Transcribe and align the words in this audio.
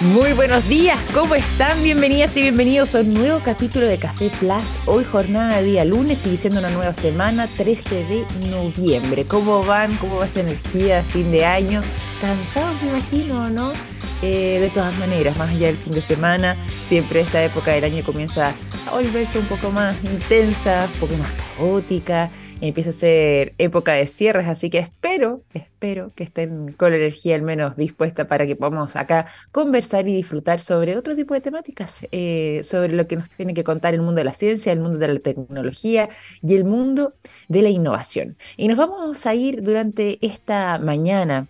Muy 0.00 0.32
buenos 0.34 0.68
días, 0.68 0.98
¿cómo 1.14 1.34
están? 1.34 1.82
Bienvenidas 1.82 2.36
y 2.36 2.42
bienvenidos 2.42 2.94
a 2.94 3.00
un 3.00 3.14
nuevo 3.14 3.40
capítulo 3.42 3.86
de 3.86 3.98
Café 3.98 4.30
Plus. 4.38 4.78
Hoy 4.84 5.04
jornada 5.04 5.56
de 5.56 5.64
día 5.64 5.84
lunes, 5.84 6.18
siendo 6.18 6.58
una 6.58 6.68
nueva 6.68 6.92
semana, 6.92 7.46
13 7.46 8.04
de 8.04 8.24
noviembre. 8.50 9.24
¿Cómo 9.24 9.64
van? 9.64 9.94
¿Cómo 9.96 10.16
va 10.16 10.26
esa 10.26 10.40
energía 10.40 11.02
fin 11.02 11.30
de 11.30 11.46
año? 11.46 11.82
Cansados, 12.20 12.82
me 12.82 12.90
imagino, 12.90 13.48
¿no? 13.48 13.72
Eh, 14.22 14.58
de 14.60 14.68
todas 14.70 14.96
maneras, 14.98 15.36
más 15.36 15.50
allá 15.50 15.68
del 15.68 15.76
fin 15.76 15.94
de 15.94 16.02
semana, 16.02 16.56
siempre 16.88 17.20
esta 17.20 17.42
época 17.42 17.72
del 17.72 17.84
año 17.84 18.04
comienza 18.04 18.54
a 18.86 18.90
volverse 18.90 19.38
un 19.38 19.46
poco 19.46 19.70
más 19.70 19.96
intensa, 20.04 20.88
un 20.92 21.00
poco 21.00 21.14
más 21.16 21.30
caótica 21.56 22.30
empieza 22.60 22.90
a 22.90 22.92
ser 22.92 23.54
época 23.58 23.92
de 23.92 24.06
cierres, 24.06 24.48
así 24.48 24.70
que 24.70 24.78
espero, 24.78 25.42
espero 25.54 26.12
que 26.14 26.24
estén 26.24 26.72
con 26.72 26.90
la 26.90 26.96
energía 26.96 27.34
al 27.34 27.42
menos 27.42 27.76
dispuesta 27.76 28.26
para 28.26 28.46
que 28.46 28.56
podamos 28.56 28.96
acá 28.96 29.26
conversar 29.52 30.08
y 30.08 30.14
disfrutar 30.14 30.60
sobre 30.60 30.96
otro 30.96 31.14
tipo 31.14 31.34
de 31.34 31.40
temáticas, 31.40 32.06
eh, 32.12 32.62
sobre 32.64 32.94
lo 32.94 33.06
que 33.06 33.16
nos 33.16 33.28
tiene 33.30 33.54
que 33.54 33.64
contar 33.64 33.94
el 33.94 34.00
mundo 34.00 34.16
de 34.16 34.24
la 34.24 34.34
ciencia, 34.34 34.72
el 34.72 34.80
mundo 34.80 34.98
de 34.98 35.08
la 35.08 35.18
tecnología 35.20 36.08
y 36.42 36.54
el 36.54 36.64
mundo 36.64 37.14
de 37.48 37.62
la 37.62 37.68
innovación. 37.68 38.36
Y 38.56 38.68
nos 38.68 38.76
vamos 38.78 39.26
a 39.26 39.34
ir 39.34 39.62
durante 39.62 40.18
esta 40.26 40.78
mañana 40.78 41.48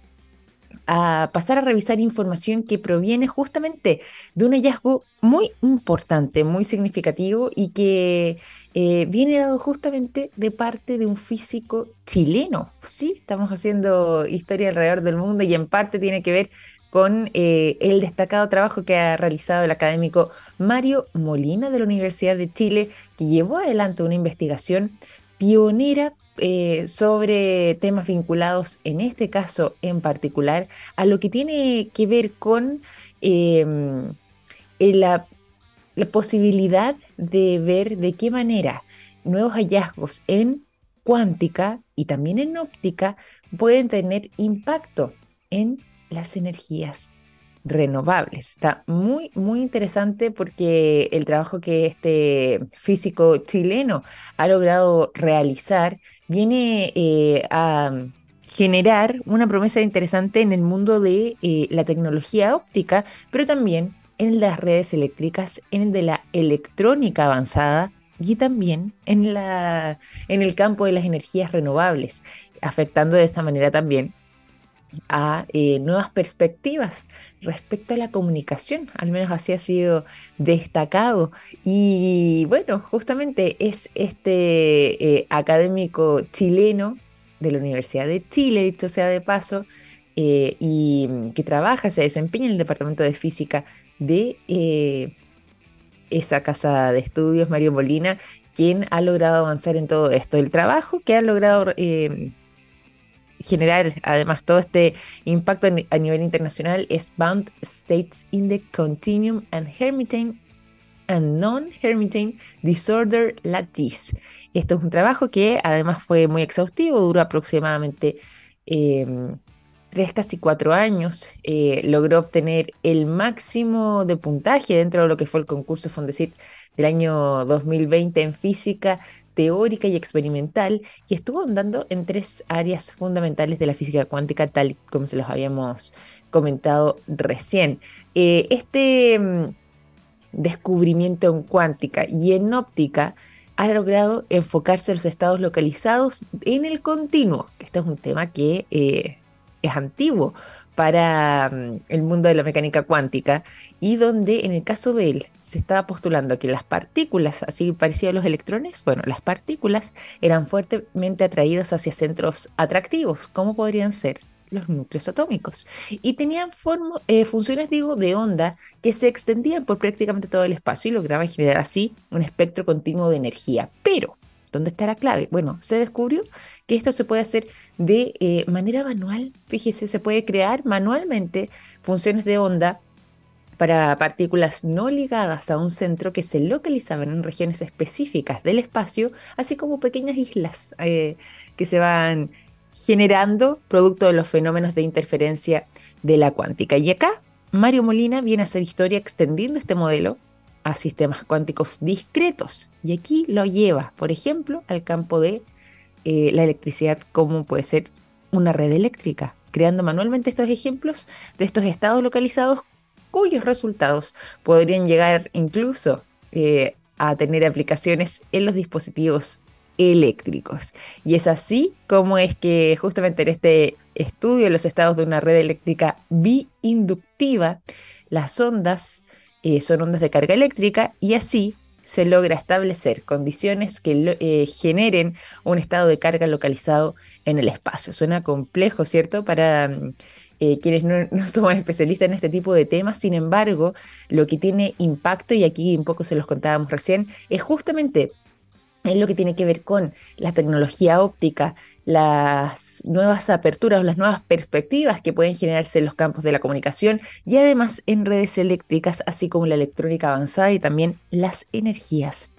a 0.87 1.31
pasar 1.33 1.59
a 1.59 1.63
revisar 1.63 2.01
información 2.01 2.63
que 2.63 2.79
proviene 2.79 3.27
justamente 3.27 4.01
de 4.35 4.45
un 4.45 4.53
hallazgo 4.53 5.05
muy 5.21 5.53
importante, 5.63 6.45
muy 6.45 6.65
significativo 6.65 7.51
y 7.55 7.71
que 7.71 8.39
eh, 8.75 9.07
viene 9.09 9.39
dado 9.39 9.59
justamente 9.59 10.31
de 10.37 10.51
parte 10.51 10.99
de 10.99 11.07
un 11.07 11.17
físico 11.17 11.89
chileno. 12.07 12.71
Sí, 12.83 13.15
estamos 13.17 13.51
haciendo 13.51 14.27
historia 14.27 14.69
alrededor 14.69 15.03
del 15.03 15.17
mundo 15.17 15.43
y 15.43 15.55
en 15.55 15.67
parte 15.67 15.99
tiene 15.99 16.23
que 16.23 16.33
ver 16.33 16.51
con 16.91 17.31
eh, 17.35 17.77
el 17.81 18.01
destacado 18.01 18.49
trabajo 18.49 18.85
que 18.85 18.97
ha 18.97 19.17
realizado 19.17 19.65
el 19.65 19.71
académico 19.71 20.31
Mario 20.59 21.07
Molina 21.13 21.69
de 21.69 21.81
la 21.81 21.85
Universidad 21.85 22.37
de 22.37 22.53
Chile, 22.53 22.91
que 23.19 23.27
llevó 23.27 23.59
adelante 23.59 24.03
una 24.03 24.15
investigación 24.15 24.99
pionera 25.37 26.15
eh, 26.39 26.89
sobre 26.89 27.75
temas 27.77 28.07
vinculados, 28.07 28.79
en 28.85 29.01
este 29.01 29.31
caso 29.31 29.75
en 29.83 30.01
particular, 30.01 30.69
a 30.97 31.05
lo 31.07 31.21
que 31.21 31.31
tiene 31.31 31.89
que 31.93 32.07
ver 32.07 32.33
con 32.33 32.83
em, 33.21 34.15
la, 34.79 35.27
la 35.95 36.07
posibilidad 36.07 36.97
de 37.17 37.59
ver 37.59 37.99
de 37.99 38.13
qué 38.13 38.31
manera 38.31 38.83
nuevos 39.25 39.55
hallazgos 39.55 40.23
en 40.27 40.67
cuántica 41.03 41.81
y 41.95 42.07
también 42.07 42.39
en 42.39 42.57
óptica 42.57 43.17
pueden 43.57 43.89
tener 43.89 44.31
impacto 44.37 45.13
en 45.51 45.79
las 46.11 46.37
energías 46.37 47.11
renovables. 47.67 48.51
Está 48.51 48.85
muy, 48.87 49.31
muy 49.35 49.61
interesante 49.61 50.31
porque 50.31 51.09
el 51.13 51.25
trabajo 51.25 51.61
que 51.61 51.87
este 51.87 52.61
físico 52.77 53.39
chileno 53.39 54.05
ha 54.37 54.47
logrado 54.49 55.11
realizar 55.15 55.99
viene 56.29 56.93
eh, 56.95 57.47
a 57.51 57.93
generar 58.43 59.17
una 59.27 59.47
promesa 59.47 59.81
interesante 59.81 60.41
en 60.41 60.53
el 60.53 60.63
mundo 60.63 61.01
de 61.01 61.37
eh, 61.43 61.67
la 61.71 61.85
tecnología 61.85 62.55
óptica, 62.55 63.05
pero 63.31 63.47
también 63.47 63.95
en 64.19 64.41
las 64.41 64.59
redes 64.59 64.95
eléctricas, 64.95 65.61
en 65.71 65.83
el 65.83 65.93
de 65.93 66.03
la 66.03 66.25
electrónica 66.33 67.27
avanzada 67.27 67.93
y 68.19 68.37
también 68.37 68.95
en, 69.05 69.35
la, 69.35 69.99
en 70.29 70.43
el 70.43 70.55
campo 70.55 70.87
de 70.87 70.93
las 70.93 71.05
energías 71.05 71.53
renovables, 71.53 72.23
afectando 72.63 73.17
de 73.17 73.25
esta 73.25 73.43
manera 73.43 73.71
también 73.71 74.15
a 75.09 75.47
eh, 75.53 75.79
nuevas 75.81 76.11
perspectivas 76.11 77.07
respecto 77.43 77.95
a 77.95 77.97
la 77.97 78.11
comunicación, 78.11 78.91
al 78.95 79.11
menos 79.11 79.31
así 79.31 79.53
ha 79.53 79.59
sido 79.59 80.05
destacado. 80.39 81.33
Y 81.65 82.47
bueno, 82.49 82.81
justamente 82.81 83.57
es 83.59 83.91
este 83.95 85.19
eh, 85.19 85.27
académico 85.31 86.23
chileno 86.33 86.99
de 87.41 87.53
la 87.53 87.59
Universidad 87.59 88.07
de 88.07 88.27
Chile, 88.29 88.65
dicho 88.65 88.89
sea 88.89 89.07
de 89.09 89.21
paso, 89.21 89.67
eh, 90.17 90.57
y 90.59 91.09
que 91.35 91.43
trabaja, 91.43 91.91
se 91.91 92.03
desempeña 92.03 92.47
en 92.47 92.53
el 92.53 92.59
Departamento 92.59 93.03
de 93.03 93.13
Física 93.13 93.65
de 93.99 94.39
esa 96.11 96.43
casa 96.43 96.93
de 96.93 97.01
estudios, 97.01 97.51
Mario 97.51 97.73
Molina, 97.73 98.19
quien 98.55 98.87
ha 98.91 99.01
logrado 99.03 99.37
avanzar 99.37 99.77
en 99.77 99.87
todo 99.87 100.11
esto. 100.11 100.39
El 100.39 100.51
trabajo 100.51 101.01
que 101.01 101.17
ha 101.17 101.23
logrado 101.23 101.75
generar 103.41 103.95
además 104.03 104.45
todo 104.45 104.59
este 104.59 104.95
impacto 105.25 105.67
a 105.67 105.99
nivel 105.99 106.23
internacional 106.23 106.87
es 106.91 107.13
Bound 107.17 107.51
States 107.63 108.27
in 108.31 108.49
the 108.49 108.63
Continuum 108.75 109.45
and 109.51 109.69
Hermitage 109.79 110.35
and 111.09 111.39
Non-Hermitage 111.39 112.39
Disorder 112.63 113.37
Lattice. 113.43 114.17
Esto 114.55 114.77
es 114.77 114.83
un 114.83 114.91
trabajo 114.91 115.31
que 115.31 115.61
además 115.63 116.03
fue 116.03 116.29
muy 116.29 116.43
exhaustivo, 116.43 117.01
duró 117.01 117.21
aproximadamente 117.21 118.17
em, 118.65 119.39
tres, 119.91 120.13
casi 120.13 120.39
cuatro 120.39 120.73
años. 120.73 121.31
Eh, 121.43 121.83
logró 121.85 122.19
obtener 122.19 122.73
el 122.83 123.07
máximo 123.07 124.05
de 124.05 124.17
puntaje 124.17 124.77
dentro 124.77 125.03
de 125.03 125.09
lo 125.09 125.17
que 125.17 125.27
fue 125.27 125.41
el 125.41 125.47
concurso 125.47 125.91
Fondesit 125.91 126.35
del 126.77 126.87
año 126.87 127.45
2020 127.45 128.23
en 128.23 128.33
física 128.35 129.01
teórica 129.37 129.87
y 129.87 129.95
experimental 129.95 130.81
y 131.09 131.15
estuvo 131.15 131.43
andando 131.43 131.87
en 131.91 132.07
tres 132.07 132.43
áreas 132.49 132.93
fundamentales 132.93 133.59
de 133.59 133.67
la 133.67 133.75
física 133.75 134.07
cuántica, 134.07 134.47
tal 134.47 134.77
como 134.91 135.07
se 135.07 135.17
los 135.17 135.29
habíamos 135.29 135.93
comentado 136.31 136.97
recién. 137.07 137.79
Eh, 138.15 138.47
este 138.51 139.19
mm, 139.19 139.55
descubrimiento 140.33 141.29
en 141.29 141.43
cuántica 141.43 142.07
y 142.09 142.33
en 142.33 142.53
óptica 142.55 143.15
ha 143.57 143.69
logrado 143.69 144.25
enfocarse 144.31 144.93
en 144.93 144.97
los 144.97 145.07
estados 145.07 145.39
localizados 145.41 146.25
en 146.41 146.65
el 146.65 146.81
continuo, 146.81 147.47
este 147.59 147.79
es 147.79 147.85
un 147.85 147.97
tema 147.97 148.27
que 148.27 148.67
eh, 148.71 149.19
es 149.63 149.77
antiguo, 149.77 150.35
para 150.77 151.51
mm, 151.51 151.81
el 151.89 152.03
mundo 152.05 152.29
de 152.29 152.37
la 152.37 152.45
mecánica 152.45 152.83
cuántica 152.83 153.43
y 153.81 153.97
donde 153.97 154.45
en 154.45 154.53
el 154.53 154.63
caso 154.63 154.93
de 154.93 155.11
él 155.11 155.27
se 155.41 155.59
estaba 155.59 155.89
postulando 155.89 156.39
que 156.39 156.47
las 156.47 156.63
partículas, 156.63 157.43
así 157.43 157.73
parecido 157.73 158.11
a 158.11 158.13
los 158.13 158.25
electrones, 158.25 158.85
bueno, 158.85 159.03
las 159.07 159.21
partículas 159.21 159.95
eran 160.21 160.47
fuertemente 160.47 161.25
atraídas 161.25 161.73
hacia 161.73 161.91
centros 161.91 162.51
atractivos, 162.57 163.27
como 163.27 163.57
podrían 163.57 163.93
ser 163.93 164.21
los 164.51 164.69
núcleos 164.69 165.09
atómicos, 165.09 165.67
y 165.91 166.13
tenían 166.13 166.51
eh, 167.09 167.25
funciones, 167.25 167.69
digo, 167.69 167.97
de 167.97 168.15
onda 168.15 168.57
que 168.81 168.93
se 168.93 169.09
extendían 169.09 169.65
por 169.65 169.79
prácticamente 169.79 170.29
todo 170.29 170.45
el 170.45 170.53
espacio 170.53 170.91
y 170.91 170.95
lograban 170.95 171.29
generar 171.29 171.59
así 171.59 171.95
un 172.11 172.23
espectro 172.23 172.65
continuo 172.65 173.11
de 173.11 173.17
energía. 173.17 173.71
Pero 173.83 174.17
¿Dónde 174.57 174.71
está 174.71 174.87
la 174.87 174.95
clave? 174.95 175.29
Bueno, 175.31 175.59
se 175.61 175.79
descubrió 175.79 176.23
que 176.67 176.77
esto 176.77 176.93
se 176.93 177.05
puede 177.05 177.23
hacer 177.23 177.47
de 177.79 178.15
eh, 178.21 178.45
manera 178.49 178.85
manual. 178.85 179.33
Fíjese, 179.47 179.87
se 179.87 180.01
puede 180.01 180.25
crear 180.25 180.65
manualmente 180.65 181.51
funciones 181.83 182.25
de 182.25 182.39
onda 182.39 182.81
para 183.57 183.97
partículas 183.97 184.65
no 184.65 184.91
ligadas 184.91 185.51
a 185.51 185.59
un 185.59 185.71
centro 185.71 186.13
que 186.13 186.23
se 186.23 186.41
localizaban 186.41 187.11
en 187.11 187.23
regiones 187.23 187.63
específicas 187.63 188.43
del 188.43 188.59
espacio, 188.59 189.13
así 189.37 189.57
como 189.57 189.81
pequeñas 189.81 190.17
islas 190.17 190.75
eh, 190.79 191.17
que 191.57 191.65
se 191.65 191.79
van 191.79 192.31
generando 192.75 193.59
producto 193.69 194.07
de 194.07 194.13
los 194.13 194.29
fenómenos 194.29 194.75
de 194.75 194.83
interferencia 194.83 195.67
de 196.03 196.19
la 196.19 196.31
cuántica. 196.33 196.77
Y 196.77 196.91
acá 196.91 197.23
Mario 197.51 197.83
Molina 197.83 198.21
viene 198.21 198.43
a 198.43 198.45
hacer 198.45 198.63
historia 198.63 198.99
extendiendo 198.99 199.59
este 199.59 199.75
modelo 199.75 200.19
a 200.67 200.75
sistemas 200.75 201.23
cuánticos 201.23 201.79
discretos. 201.81 202.71
Y 202.83 202.93
aquí 202.93 203.25
lo 203.29 203.45
lleva, 203.45 203.93
por 203.95 204.11
ejemplo, 204.11 204.65
al 204.67 204.83
campo 204.83 205.21
de 205.21 205.43
eh, 206.05 206.31
la 206.33 206.43
electricidad, 206.43 206.99
como 207.13 207.45
puede 207.45 207.63
ser 207.63 207.85
una 208.33 208.53
red 208.53 208.73
eléctrica, 208.73 209.37
creando 209.53 209.85
manualmente 209.85 210.29
estos 210.29 210.49
ejemplos 210.49 211.07
de 211.39 211.45
estos 211.45 211.63
estados 211.65 212.03
localizados 212.03 212.63
cuyos 213.13 213.45
resultados 213.45 214.13
podrían 214.43 214.89
llegar 214.89 215.31
incluso 215.33 216.03
eh, 216.33 216.75
a 216.99 217.15
tener 217.15 217.47
aplicaciones 217.47 218.23
en 218.33 218.45
los 218.45 218.57
dispositivos 218.57 219.39
eléctricos. 219.79 220.75
Y 221.05 221.15
es 221.15 221.29
así 221.29 221.75
como 221.87 222.19
es 222.19 222.35
que 222.35 222.77
justamente 222.81 223.23
en 223.23 223.29
este 223.29 223.77
estudio 223.95 224.47
de 224.47 224.51
los 224.51 224.65
estados 224.65 224.97
de 224.97 225.05
una 225.05 225.21
red 225.21 225.37
eléctrica 225.37 225.95
biinductiva, 226.09 227.61
las 228.09 228.41
ondas 228.41 229.05
eh, 229.43 229.61
son 229.61 229.83
ondas 229.83 230.01
de 230.01 230.11
carga 230.11 230.35
eléctrica 230.35 230.95
y 231.01 231.15
así 231.15 231.55
se 231.87 232.05
logra 232.05 232.35
establecer 232.35 233.05
condiciones 233.05 233.81
que 233.81 234.17
eh, 234.19 234.47
generen 234.47 235.15
un 235.45 235.59
estado 235.59 235.87
de 235.87 236.01
carga 236.01 236.27
localizado 236.27 236.97
en 237.25 237.39
el 237.39 237.49
espacio. 237.49 237.93
Suena 237.93 238.25
complejo, 238.25 238.85
¿cierto? 238.85 239.25
Para 239.25 239.69
mm, 239.69 239.95
eh, 240.41 240.59
quienes 240.61 240.83
no, 240.83 240.95
no, 241.13 241.29
somos 241.29 241.55
especialistas 241.55 242.07
en 242.07 242.15
este 242.15 242.29
tipo 242.29 242.53
de 242.55 242.65
temas, 242.65 242.99
sin 242.99 243.15
embargo, 243.15 243.75
lo 244.09 244.27
que 244.27 244.37
tiene 244.37 244.75
impacto, 244.79 245.33
y 245.35 245.45
aquí 245.45 245.77
un 245.77 245.85
poco 245.85 246.03
se 246.03 246.17
los 246.17 246.27
contábamos 246.27 246.71
recién, 246.71 247.07
es 247.31 247.41
justamente 247.41 248.11
en 248.93 249.01
lo 249.01 249.07
que 249.07 249.15
tiene 249.15 249.37
que 249.37 249.45
ver 249.45 249.63
con 249.63 249.95
la 250.17 250.33
tecnología 250.33 251.01
óptica, 251.03 251.55
las 251.85 252.83
nuevas 252.85 253.31
aperturas 253.31 253.81
o 253.81 253.85
las 253.85 253.97
nuevas 253.97 254.21
perspectivas 254.23 255.01
que 255.01 255.13
pueden 255.13 255.37
generarse 255.37 255.79
en 255.79 255.85
los 255.85 255.95
campos 255.95 256.25
de 256.25 256.33
la 256.33 256.41
comunicación 256.41 257.01
y 257.25 257.37
además 257.37 257.83
en 257.87 258.05
redes 258.05 258.39
eléctricas, 258.39 259.03
así 259.07 259.29
como 259.29 259.47
la 259.47 259.55
electrónica 259.55 260.09
avanzada 260.09 260.53
y 260.53 260.59
también 260.59 260.99
las 261.11 261.47
energías 261.53 262.31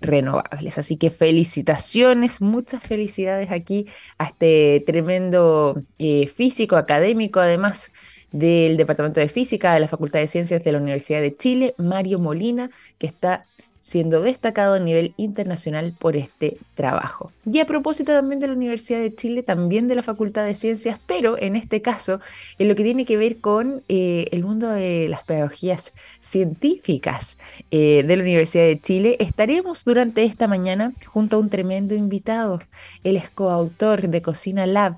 renovables. 0.00 0.78
Así 0.78 0.96
que 0.96 1.10
felicitaciones, 1.10 2.40
muchas 2.40 2.82
felicidades 2.82 3.50
aquí 3.50 3.86
a 4.18 4.26
este 4.26 4.82
tremendo 4.86 5.82
eh, 5.98 6.28
físico 6.28 6.76
académico, 6.76 7.40
además 7.40 7.92
del 8.32 8.76
Departamento 8.76 9.20
de 9.20 9.28
Física 9.28 9.72
de 9.72 9.80
la 9.80 9.88
Facultad 9.88 10.20
de 10.20 10.26
Ciencias 10.26 10.62
de 10.62 10.72
la 10.72 10.78
Universidad 10.78 11.20
de 11.20 11.36
Chile, 11.36 11.74
Mario 11.78 12.18
Molina, 12.18 12.70
que 12.98 13.06
está 13.06 13.46
siendo 13.80 14.20
destacado 14.20 14.74
a 14.74 14.78
nivel 14.78 15.14
internacional 15.16 15.94
por 15.98 16.16
este 16.16 16.58
trabajo. 16.74 17.32
Y 17.50 17.60
a 17.60 17.66
propósito 17.66 18.12
también 18.12 18.40
de 18.40 18.48
la 18.48 18.52
Universidad 18.52 19.00
de 19.00 19.14
Chile, 19.14 19.42
también 19.42 19.88
de 19.88 19.94
la 19.94 20.02
Facultad 20.02 20.44
de 20.44 20.54
Ciencias, 20.54 21.00
pero 21.06 21.38
en 21.38 21.56
este 21.56 21.80
caso 21.82 22.20
en 22.58 22.68
lo 22.68 22.74
que 22.74 22.84
tiene 22.84 23.04
que 23.04 23.16
ver 23.16 23.38
con 23.38 23.82
eh, 23.88 24.26
el 24.32 24.44
mundo 24.44 24.68
de 24.68 25.08
las 25.08 25.24
pedagogías 25.24 25.92
científicas 26.20 27.38
eh, 27.70 28.02
de 28.06 28.16
la 28.16 28.22
Universidad 28.22 28.64
de 28.64 28.80
Chile, 28.80 29.16
estaremos 29.20 29.84
durante 29.84 30.24
esta 30.24 30.48
mañana 30.48 30.92
junto 31.06 31.36
a 31.36 31.40
un 31.40 31.50
tremendo 31.50 31.94
invitado. 31.94 32.60
Él 33.04 33.16
es 33.16 33.30
coautor 33.30 34.08
de 34.08 34.22
Cocina 34.22 34.66
Lab, 34.66 34.96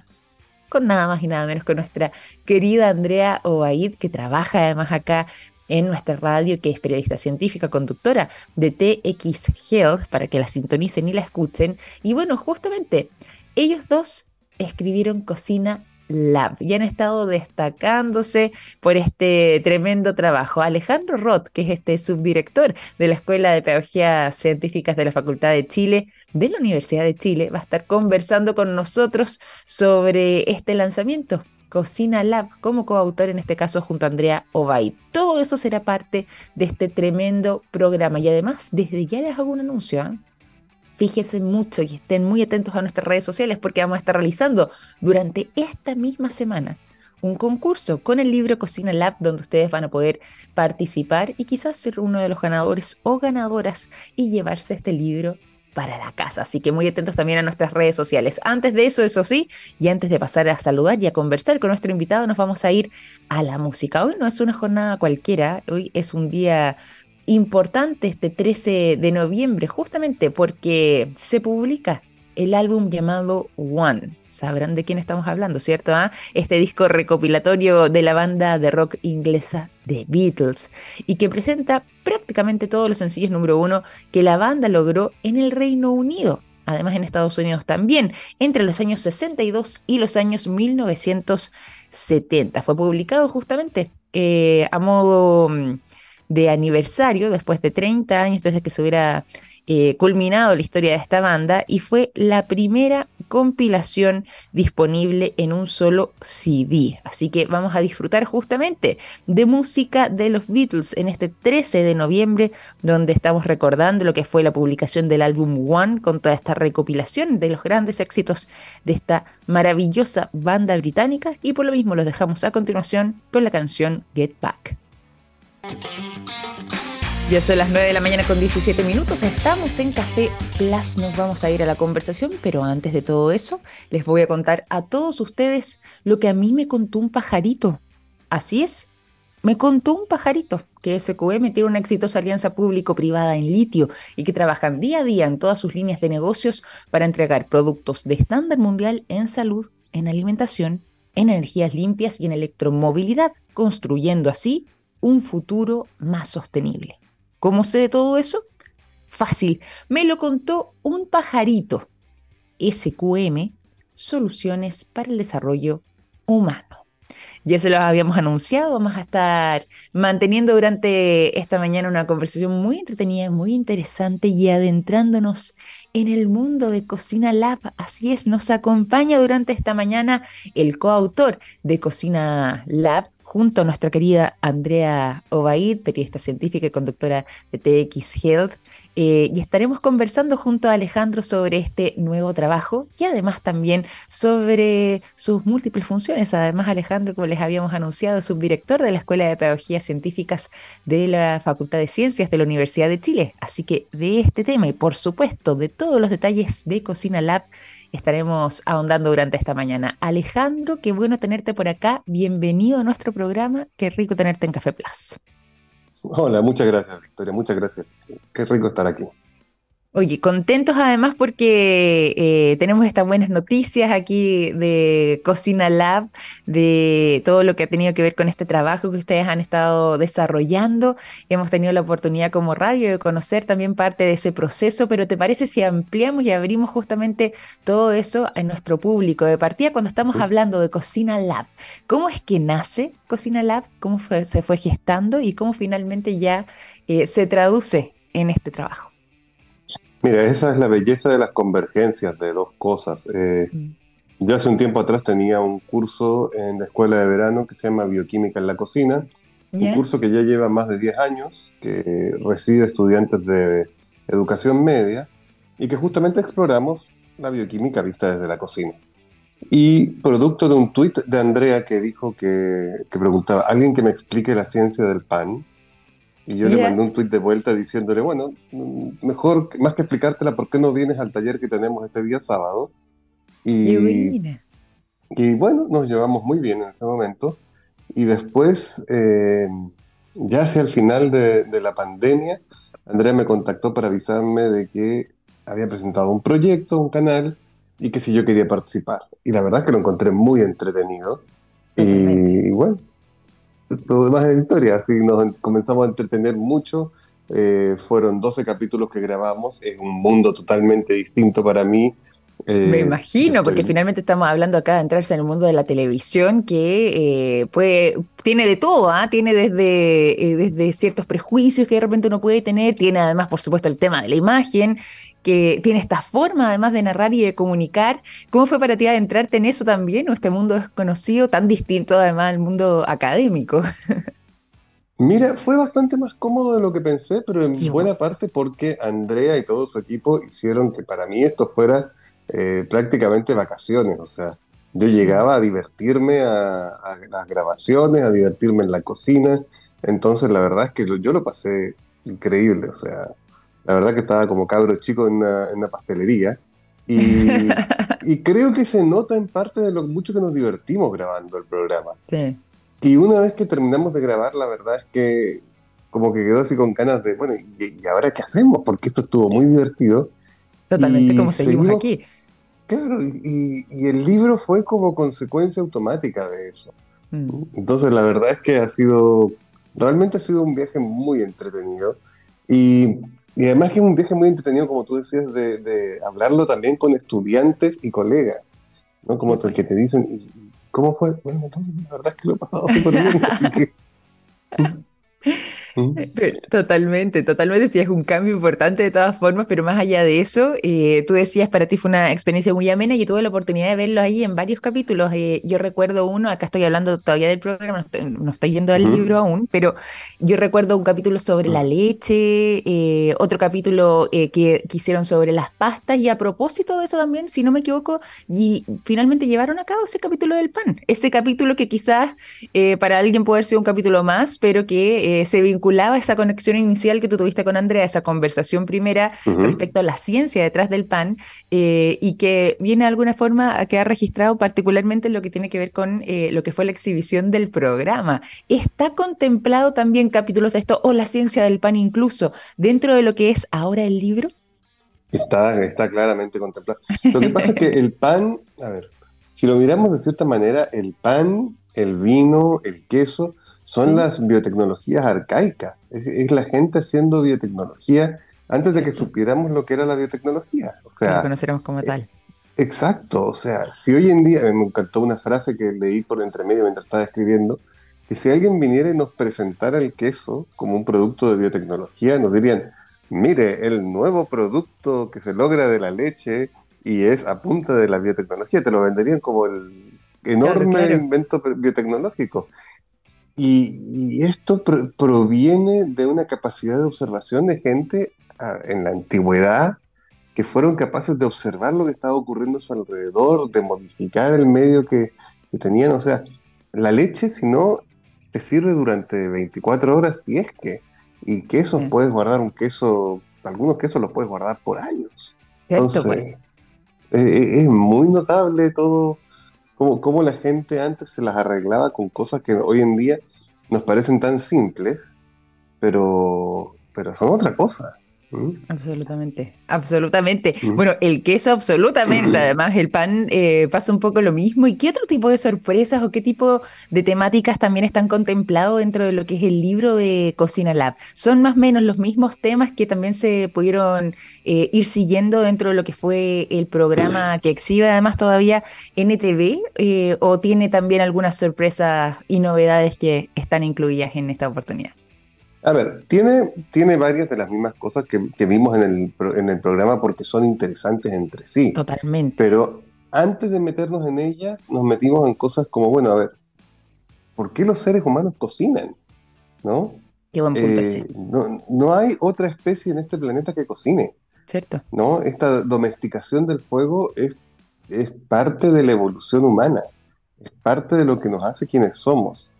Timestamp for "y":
1.22-1.26, 11.08-11.12, 12.02-12.12, 16.60-16.74, 38.18-38.28, 41.80-41.94, 51.36-51.44, 54.16-54.30, 59.78-59.88, 61.02-61.06, 81.06-81.16, 89.86-89.98, 101.66-101.78, 121.42-121.52, 144.16-144.24, 152.18-152.26, 174.28-174.50, 186.66-186.70, 189.32-189.38, 192.98-193.04, 204.66-204.72, 236.22-236.30, 245.20-245.32, 265.58-265.68, 269.50-269.88, 276.30-276.36, 283.44-284.22, 285.10-285.34, 287.96-288.04, 297.80-297.90, 299.24-299.32, 301.74-302.50, 327.14-327.22, 339.38-339.44, 358.02-358.22, 362.80-362.96, 367.34-367.86, 373.02-373.64, 382.46-383.00, 383.36-383.46, 387.82-387.90, 402.94-403.06, 415.98-416.08, 418.28-418.64, 432.00-432.14, 468.90-468.94, 476.82-477.04, 483.42-484.22, 501.22-501.46, 524.68-524.76, 542.28-542.38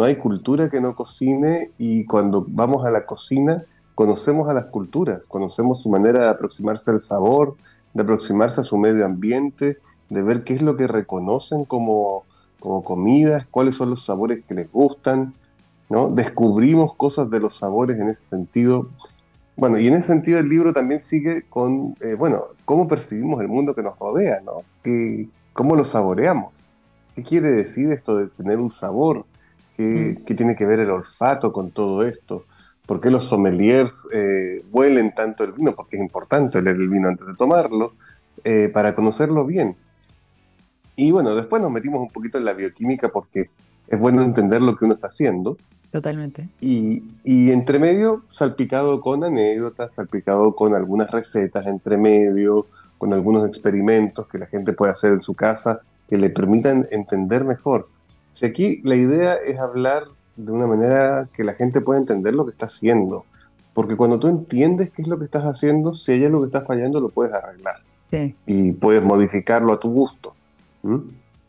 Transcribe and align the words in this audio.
No 0.00 0.06
hay 0.06 0.16
cultura 0.16 0.70
que 0.70 0.80
no 0.80 0.94
cocine 0.94 1.72
y 1.76 2.06
cuando 2.06 2.46
vamos 2.48 2.86
a 2.86 2.90
la 2.90 3.04
cocina 3.04 3.66
conocemos 3.94 4.48
a 4.48 4.54
las 4.54 4.64
culturas, 4.64 5.20
conocemos 5.28 5.82
su 5.82 5.90
manera 5.90 6.22
de 6.22 6.28
aproximarse 6.30 6.90
al 6.90 7.02
sabor, 7.02 7.54
de 7.92 8.04
aproximarse 8.04 8.62
a 8.62 8.64
su 8.64 8.78
medio 8.78 9.04
ambiente, 9.04 9.76
de 10.08 10.22
ver 10.22 10.42
qué 10.42 10.54
es 10.54 10.62
lo 10.62 10.78
que 10.78 10.86
reconocen 10.86 11.66
como, 11.66 12.24
como 12.60 12.82
comidas, 12.82 13.46
cuáles 13.50 13.74
son 13.74 13.90
los 13.90 14.06
sabores 14.06 14.42
que 14.48 14.54
les 14.54 14.72
gustan, 14.72 15.34
¿no? 15.90 16.08
Descubrimos 16.08 16.94
cosas 16.94 17.30
de 17.30 17.40
los 17.40 17.56
sabores 17.56 17.98
en 17.98 18.08
ese 18.08 18.24
sentido. 18.24 18.88
Bueno, 19.54 19.78
y 19.78 19.86
en 19.86 19.96
ese 19.96 20.06
sentido 20.06 20.38
el 20.38 20.48
libro 20.48 20.72
también 20.72 21.02
sigue 21.02 21.42
con, 21.42 21.94
eh, 22.00 22.14
bueno, 22.14 22.40
cómo 22.64 22.88
percibimos 22.88 23.42
el 23.42 23.48
mundo 23.48 23.74
que 23.74 23.82
nos 23.82 23.98
rodea, 23.98 24.40
¿no? 24.40 24.62
¿Cómo 25.52 25.76
lo 25.76 25.84
saboreamos? 25.84 26.72
¿Qué 27.14 27.22
quiere 27.22 27.50
decir 27.50 27.92
esto 27.92 28.16
de 28.16 28.28
tener 28.28 28.60
un 28.60 28.70
sabor? 28.70 29.26
Mm. 29.80 30.24
¿Qué, 30.24 30.34
tiene 30.34 30.54
que 30.54 30.66
ver 30.66 30.80
el 30.80 30.90
olfato 30.90 31.52
con 31.52 31.70
todo 31.70 32.02
esto? 32.04 32.44
¿Por 32.86 33.00
qué 33.00 33.10
los 33.10 33.24
sommeliers 33.24 33.92
eh, 34.12 34.64
huelen 34.70 35.14
tanto 35.14 35.44
el 35.44 35.52
vino? 35.52 35.74
Porque 35.74 35.96
es 35.96 36.02
importante 36.02 36.58
oler 36.58 36.76
el 36.76 36.88
vino 36.88 37.08
antes 37.08 37.26
de 37.26 37.34
tomarlo, 37.34 37.92
eh, 38.44 38.70
para 38.72 38.94
conocerlo 38.94 39.44
bien. 39.44 39.76
Y 40.96 41.12
bueno, 41.12 41.34
después 41.34 41.62
nos 41.62 41.70
metimos 41.70 42.00
un 42.00 42.10
poquito 42.10 42.38
en 42.38 42.44
la 42.44 42.52
bioquímica 42.52 43.08
porque 43.08 43.46
es 43.86 44.00
bueno 44.00 44.22
entender 44.22 44.60
lo 44.60 44.76
que 44.76 44.84
uno 44.84 44.94
está 44.94 45.08
haciendo. 45.08 45.56
Totalmente. 45.92 46.48
Y, 46.60 47.04
y 47.24 47.50
entre 47.50 47.78
medio, 47.78 48.24
salpicado 48.28 49.00
con 49.00 49.24
anécdotas, 49.24 49.94
salpicado 49.94 50.54
con 50.54 50.74
algunas 50.74 51.10
recetas 51.10 51.66
entre 51.66 51.96
medio, 51.96 52.66
con 52.98 53.12
algunos 53.14 53.48
experimentos 53.48 54.26
que 54.28 54.38
la 54.38 54.46
gente 54.46 54.72
puede 54.72 54.92
hacer 54.92 55.12
en 55.12 55.22
su 55.22 55.34
casa 55.34 55.80
que 56.08 56.18
le 56.18 56.28
permitan 56.28 56.86
entender 56.90 57.44
mejor 57.44 57.88
si 58.40 58.46
aquí 58.46 58.80
la 58.84 58.96
idea 58.96 59.34
es 59.34 59.58
hablar 59.58 60.04
de 60.34 60.50
una 60.50 60.66
manera 60.66 61.28
que 61.34 61.44
la 61.44 61.52
gente 61.52 61.82
pueda 61.82 62.00
entender 62.00 62.32
lo 62.32 62.46
que 62.46 62.52
está 62.52 62.64
haciendo. 62.64 63.26
Porque 63.74 63.98
cuando 63.98 64.18
tú 64.18 64.28
entiendes 64.28 64.88
qué 64.88 65.02
es 65.02 65.08
lo 65.08 65.18
que 65.18 65.26
estás 65.26 65.44
haciendo, 65.44 65.94
si 65.94 66.12
hay 66.12 66.24
algo 66.24 66.38
que 66.38 66.46
está 66.46 66.62
fallando, 66.62 67.02
lo 67.02 67.10
puedes 67.10 67.34
arreglar. 67.34 67.82
Y 68.46 68.72
puedes 68.72 69.04
modificarlo 69.04 69.74
a 69.74 69.78
tu 69.78 69.92
gusto. 69.92 70.34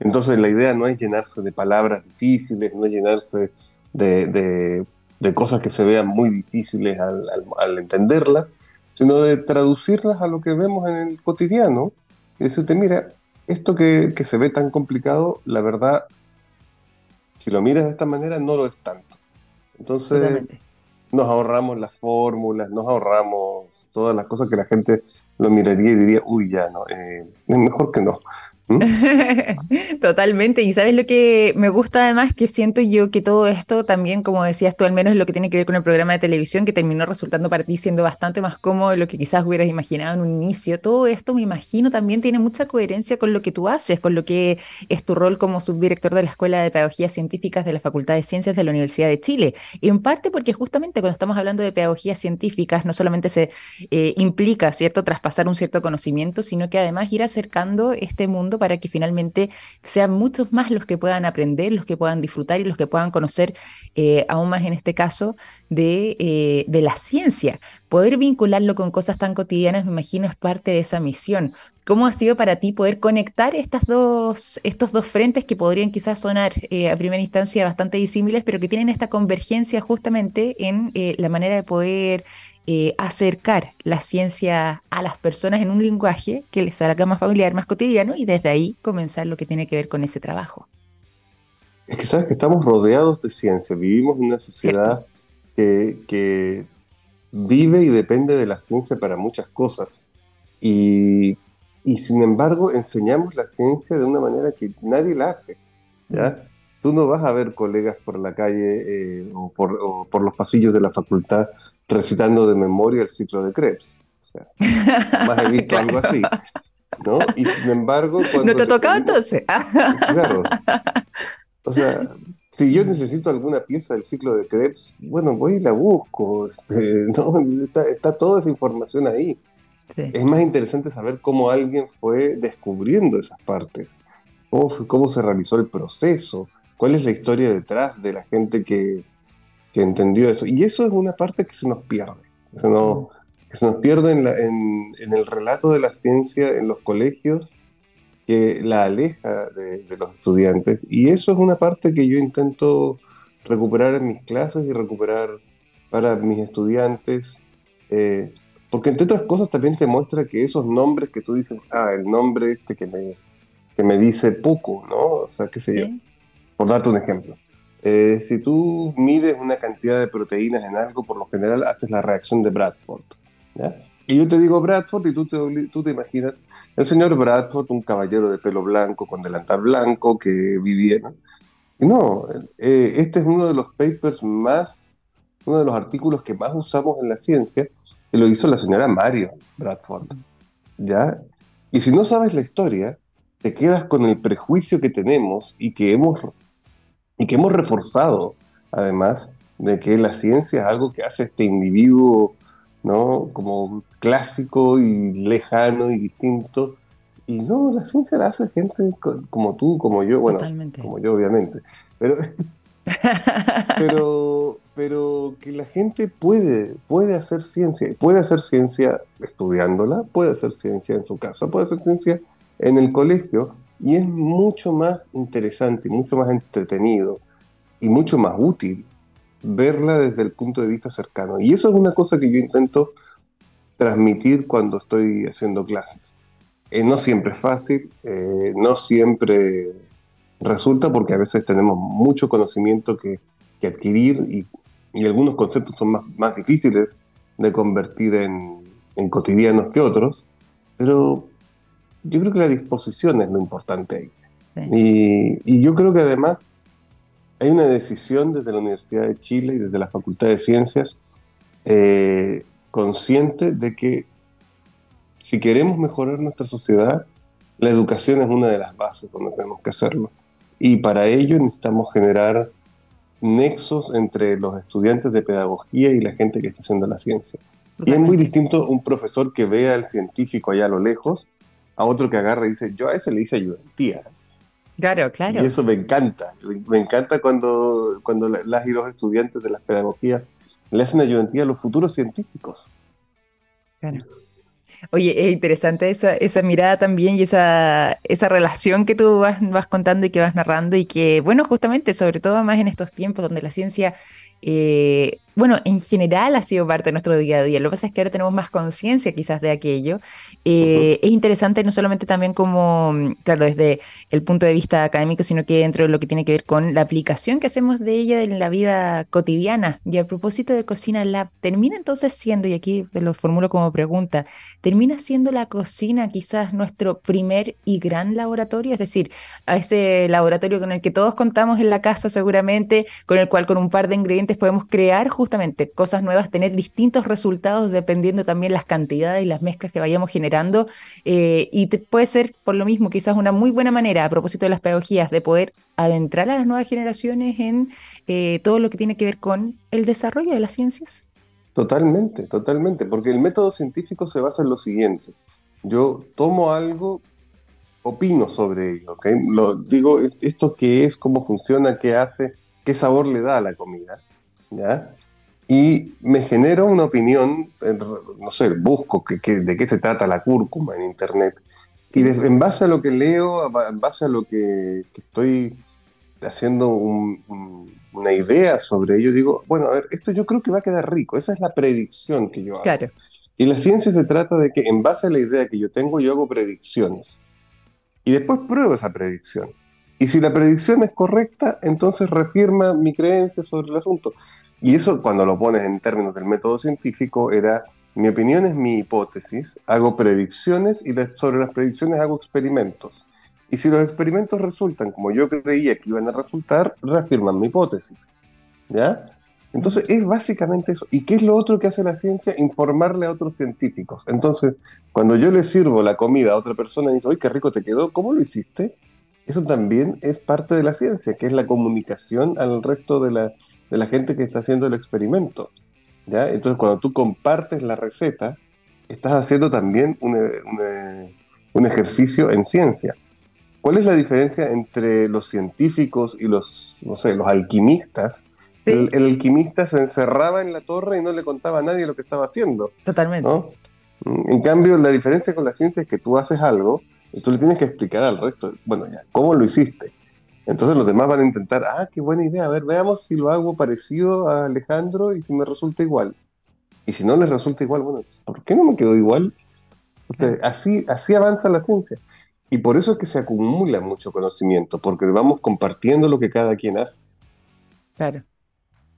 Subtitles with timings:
[0.01, 3.53] Entonces la idea no es llenarse de palabras difíciles, no es llenarse
[3.93, 4.85] de,
[5.33, 8.53] cosas que se vean muy difíciles al, entenderlas,
[8.95, 11.93] sino de traducirlas a lo que vemos en el cotidiano.
[12.37, 13.13] Y decirte, mira,
[13.47, 16.03] esto que, que se ve tan complicado, la verdad
[17.41, 19.17] si lo miras de esta manera, no lo es tanto.
[19.79, 20.43] Entonces,
[21.11, 25.03] nos ahorramos las fórmulas, nos ahorramos todas las cosas que la gente
[25.39, 28.19] lo miraría y diría, uy, ya no, eh, es mejor que no.
[30.01, 30.61] Totalmente.
[30.61, 34.43] Y sabes lo que me gusta además que siento yo que todo esto también, como
[34.43, 36.73] decías tú, al menos lo que tiene que ver con el programa de televisión, que
[36.73, 40.21] terminó resultando para ti siendo bastante más cómodo de lo que quizás hubieras imaginado en
[40.21, 40.79] un inicio.
[40.79, 44.25] Todo esto, me imagino, también tiene mucha coherencia con lo que tú haces, con lo
[44.25, 48.15] que es tu rol como subdirector de la Escuela de Pedagogías Científicas de la Facultad
[48.15, 49.53] de Ciencias de la Universidad de Chile.
[49.81, 53.49] En parte porque justamente cuando estamos hablando de pedagogías científicas, no solamente se
[53.89, 58.77] eh, implica, ¿cierto?, traspasar un cierto conocimiento, sino que además ir acercando este mundo para
[58.77, 59.49] que finalmente
[59.81, 63.09] sean muchos más los que puedan aprender, los que puedan disfrutar y los que puedan
[63.09, 63.55] conocer
[63.95, 65.33] eh, aún más en este caso
[65.69, 67.59] de, eh, de la ciencia.
[67.89, 71.55] Poder vincularlo con cosas tan cotidianas, me imagino, es parte de esa misión.
[71.87, 76.91] ¿Cómo ha sido para ti poder conectar estos dos frentes que podrían quizás sonar eh,
[76.91, 81.63] a primera instancia bastante disímiles, pero que tienen esta convergencia justamente en la manera de
[81.63, 82.25] poder
[82.67, 87.53] eh, acercar la ciencia a las personas en un lenguaje que les haga más familiar,
[87.53, 90.67] más cotidiano y desde ahí comenzar lo que tiene que ver con ese trabajo.
[91.87, 95.05] Es que sabes que estamos rodeados de ciencia, vivimos en una sociedad
[95.55, 96.65] que,
[97.33, 100.05] vive y depende de la ciencia para muchas cosas.
[100.59, 101.37] Y,
[101.83, 105.57] y, sin embargo enseñamos la ciencia de una manera que nadie la hace.
[106.09, 106.43] ¿ya?
[106.81, 110.35] Tú no vas a ver colegas por la calle eh, o, por, o, por, los
[110.35, 111.47] pasillos de la facultad
[111.87, 113.99] recitando de memoria el ciclo de Krebs.
[114.19, 114.47] O sea,
[115.27, 116.21] más he visto algo así.
[117.05, 117.19] ¿no?
[117.35, 118.21] Y sin embargo...
[118.31, 119.43] Cuando ¿No te, tocaba entonces?
[119.45, 120.43] claro.
[121.63, 121.99] O sea,
[122.51, 126.47] si yo necesito alguna pieza del ciclo de Krebs, bueno, voy y la busco.
[126.47, 127.33] Este, ¿no?
[127.91, 129.37] está, toda esa información ahí.
[129.95, 133.89] Es más interesante saber cómo alguien fue descubriendo esas partes,
[134.49, 136.47] cómo, cómo se realizó el proceso,
[136.81, 139.05] cuál es la historia detrás de la gente que,
[139.71, 140.47] que entendió eso.
[140.47, 142.23] Y eso es una parte que se nos pierde.
[142.59, 143.05] Se nos,
[143.53, 147.47] se nos pierde en, en, el relato de la ciencia en los colegios,
[148.25, 150.83] que la aleja de, los estudiantes.
[150.89, 152.97] Y eso es una parte que yo intento
[153.45, 155.29] recuperar en mis clases y recuperar
[155.91, 157.37] para mis estudiantes.
[157.91, 158.33] Eh,
[158.71, 162.05] porque entre otras cosas también te muestra que esos nombres que tú dices, ah, el
[162.05, 163.17] nombre este que me,
[163.75, 165.25] que me dice poco, ¿no?
[165.25, 166.10] O sea, qué sé yo.
[166.61, 167.35] Por darte un ejemplo.
[167.81, 172.03] Eh, si tú mides una cantidad de proteínas en algo, por lo general haces la
[172.03, 173.01] reacción de Bradford.
[174.05, 175.37] Y yo te digo Bradford y tú te,
[175.69, 176.35] tú te imaginas
[176.75, 180.99] el señor Bradford, un caballero de pelo blanco con delantal blanco que vivía.
[181.01, 181.15] No,
[181.79, 182.25] no
[182.59, 184.79] eh, este es uno de los papers más,
[185.45, 187.67] uno de los artículos que más usamos en la ciencia,
[188.11, 190.13] y lo hizo la señora Mario Bradford.
[190.77, 191.23] ¿Ya?
[191.71, 192.99] Y si no sabes la historia,
[193.41, 196.19] te quedas con el prejuicio que tenemos y que hemos
[197.21, 198.33] y que hemos reforzado,
[198.71, 199.29] además,
[199.59, 202.33] de que la ciencia es algo que hace este individuo,
[202.81, 203.29] ¿no?
[203.31, 206.77] Como clásico y lejano y distinto.
[207.27, 208.89] Y no, la ciencia la hace gente
[209.29, 210.39] como tú, como yo, bueno,
[210.81, 211.59] como yo obviamente.
[211.99, 212.17] Pero,
[213.77, 220.53] pero, pero que la gente puede, puede hacer ciencia, puede hacer ciencia estudiándola, puede hacer
[220.53, 222.19] ciencia en su casa, puede hacer ciencia
[222.57, 227.19] en el colegio, y es mucho más interesante, mucho más entretenido
[227.79, 228.85] y mucho más útil
[229.41, 231.39] verla desde el punto de vista cercano.
[231.39, 232.93] Y eso es una cosa que yo intento
[233.77, 236.13] transmitir cuando estoy haciendo clases.
[236.69, 239.73] Eh, no siempre es fácil, eh, no siempre
[240.39, 243.19] resulta porque a veces tenemos mucho conocimiento que,
[243.63, 244.47] adquirir y,
[245.05, 246.97] algunos conceptos son más, más difíciles
[247.37, 248.63] de convertir en,
[248.95, 250.25] en, cotidianos que otros,
[250.77, 251.27] pero
[252.03, 254.11] yo creo que la disposición es lo importante ahí.
[254.71, 256.39] Y, y yo creo que además
[257.39, 260.97] hay una decisión desde la Universidad de Chile y desde la Facultad de Ciencias
[261.65, 264.05] eh, consciente de que
[265.23, 267.05] si queremos mejorar nuestra sociedad,
[267.57, 270.11] la educación es una de las bases donde tenemos que hacerlo.
[270.59, 272.51] Y para ello necesitamos generar
[273.21, 277.39] nexos entre los estudiantes de pedagogía y la gente que está haciendo la ciencia.
[277.85, 281.27] Y es muy distinto un profesor que vea al científico allá a lo lejos
[281.81, 284.03] a otro que agarra y dice, yo a ese le hice ayudantía.
[284.79, 285.43] Claro, claro.
[285.43, 286.33] Y eso me encanta.
[286.67, 290.23] Me encanta cuando, cuando las y los estudiantes de las pedagogías
[290.71, 292.67] le hacen ayudantía a los futuros científicos.
[293.79, 293.99] Claro.
[294.89, 299.67] Oye, es interesante esa, esa mirada también y esa, esa relación que tú vas, vas
[299.67, 303.21] contando y que vas narrando y que, bueno, justamente, sobre todo más en estos tiempos
[303.23, 303.93] donde la ciencia
[304.41, 307.59] eh, bueno, en general ha sido parte de nuestro día a día.
[307.59, 309.99] Lo que pasa es que ahora tenemos más conciencia quizás de aquello.
[310.45, 315.23] Eh, es interesante no solamente también como, mm, claro, desde el punto de vista académico,
[315.23, 317.95] sino que dentro de lo que tiene que ver con la aplicación que hacemos de
[317.95, 319.79] ella en la vida cotidiana.
[319.85, 323.71] Y a propósito de Cocina Lab, ¿termina entonces siendo, y aquí te lo formulo como
[323.71, 324.25] pregunta,
[324.61, 328.73] ¿termina siendo la cocina quizás nuestro primer y gran laboratorio?
[328.73, 329.11] Es decir,
[329.45, 333.45] a ese laboratorio con el que todos contamos en la casa seguramente, con el cual
[333.45, 335.30] con un par de ingredientes podemos crear justamente
[335.73, 340.67] cosas nuevas, tener distintos resultados dependiendo también las cantidades y las mezclas que vayamos generando.
[341.05, 344.49] Eh, y puede ser, por lo mismo, quizás una muy buena manera, a propósito de
[344.49, 347.69] las pedagogías, de poder adentrar a las nuevas generaciones en
[348.07, 351.05] eh, todo lo que tiene que ver con el desarrollo de las ciencias.
[351.53, 355.13] Totalmente, totalmente, porque el método científico se basa en lo siguiente.
[355.63, 357.01] Yo tomo algo,
[357.83, 358.95] opino sobre ello,
[359.27, 363.55] Lo, digo, esto qué es, cómo funciona, qué hace, qué sabor le da a la
[363.55, 364.01] comida,
[364.49, 364.95] ¿ya?
[365.53, 370.77] Y me genero una opinión, no sé, busco que, de qué se trata la cúrcuma
[370.77, 371.35] en Internet.
[371.93, 375.57] Y en base a lo que leo, en base a lo que, estoy
[376.21, 380.61] haciendo una idea sobre ello, digo, bueno, a ver, esto yo creo que va a
[380.61, 381.17] quedar rico.
[381.17, 382.63] Esa es la predicción que yo hago.
[382.63, 382.89] Claro.
[383.35, 385.99] Y la ciencia se trata de que en base a la idea que yo tengo,
[385.99, 387.21] yo hago predicciones.
[388.05, 389.51] Y después pruebo esa predicción.
[389.99, 394.13] Y si la predicción es correcta, entonces refirma mi creencia sobre el asunto.
[394.61, 397.63] Y eso cuando lo pones en términos del método científico era,
[397.95, 403.07] mi opinión es mi hipótesis, hago predicciones y sobre las predicciones hago experimentos.
[403.49, 407.97] Y si los experimentos resultan como yo creía que iban a resultar, reafirman mi hipótesis.
[408.69, 409.05] ¿Ya?
[409.51, 410.85] Entonces es básicamente eso.
[410.91, 412.33] ¿Y qué es lo otro que hace la ciencia?
[412.37, 414.03] Informarle a otros científicos.
[414.07, 414.53] Entonces,
[414.93, 417.63] cuando yo le sirvo la comida a otra persona y dice, ¡ay, qué rico te
[417.63, 417.91] quedó!
[417.91, 418.77] ¿Cómo lo hiciste?
[419.25, 423.33] Eso también es parte de la ciencia, que es la comunicación al resto de la,
[423.71, 425.49] de la gente que está haciendo el experimento.
[426.05, 426.29] ¿ya?
[426.29, 428.37] Entonces, cuando tú compartes la receta,
[428.89, 430.15] estás haciendo también un,
[431.53, 432.93] un, ejercicio en ciencia.
[433.61, 438.21] ¿Cuál es la diferencia entre los científicos y los, no sé, los alquimistas?
[438.65, 442.01] El, alquimista se encerraba en la torre y no le contaba a nadie lo que
[442.01, 442.71] estaba haciendo.
[442.83, 443.29] Totalmente.
[444.05, 446.81] En cambio, la diferencia con la ciencia es que tú haces algo
[447.11, 449.93] y tú le tienes que explicar al resto, bueno, ya, ¿cómo lo hiciste?
[450.45, 453.29] Entonces los demás van a intentar, ah, qué buena idea, a ver, veamos si lo
[453.29, 456.15] hago parecido a Alejandro y si me resulta igual.
[456.85, 459.33] Y si no les resulta igual, bueno, ¿por qué no me quedó igual?
[460.07, 461.97] Porque así, así avanza la ciencia.
[462.49, 466.55] Y por eso es que se acumula mucho conocimiento, porque vamos compartiendo lo que cada
[466.55, 467.01] quien hace.
[467.95, 468.23] Claro.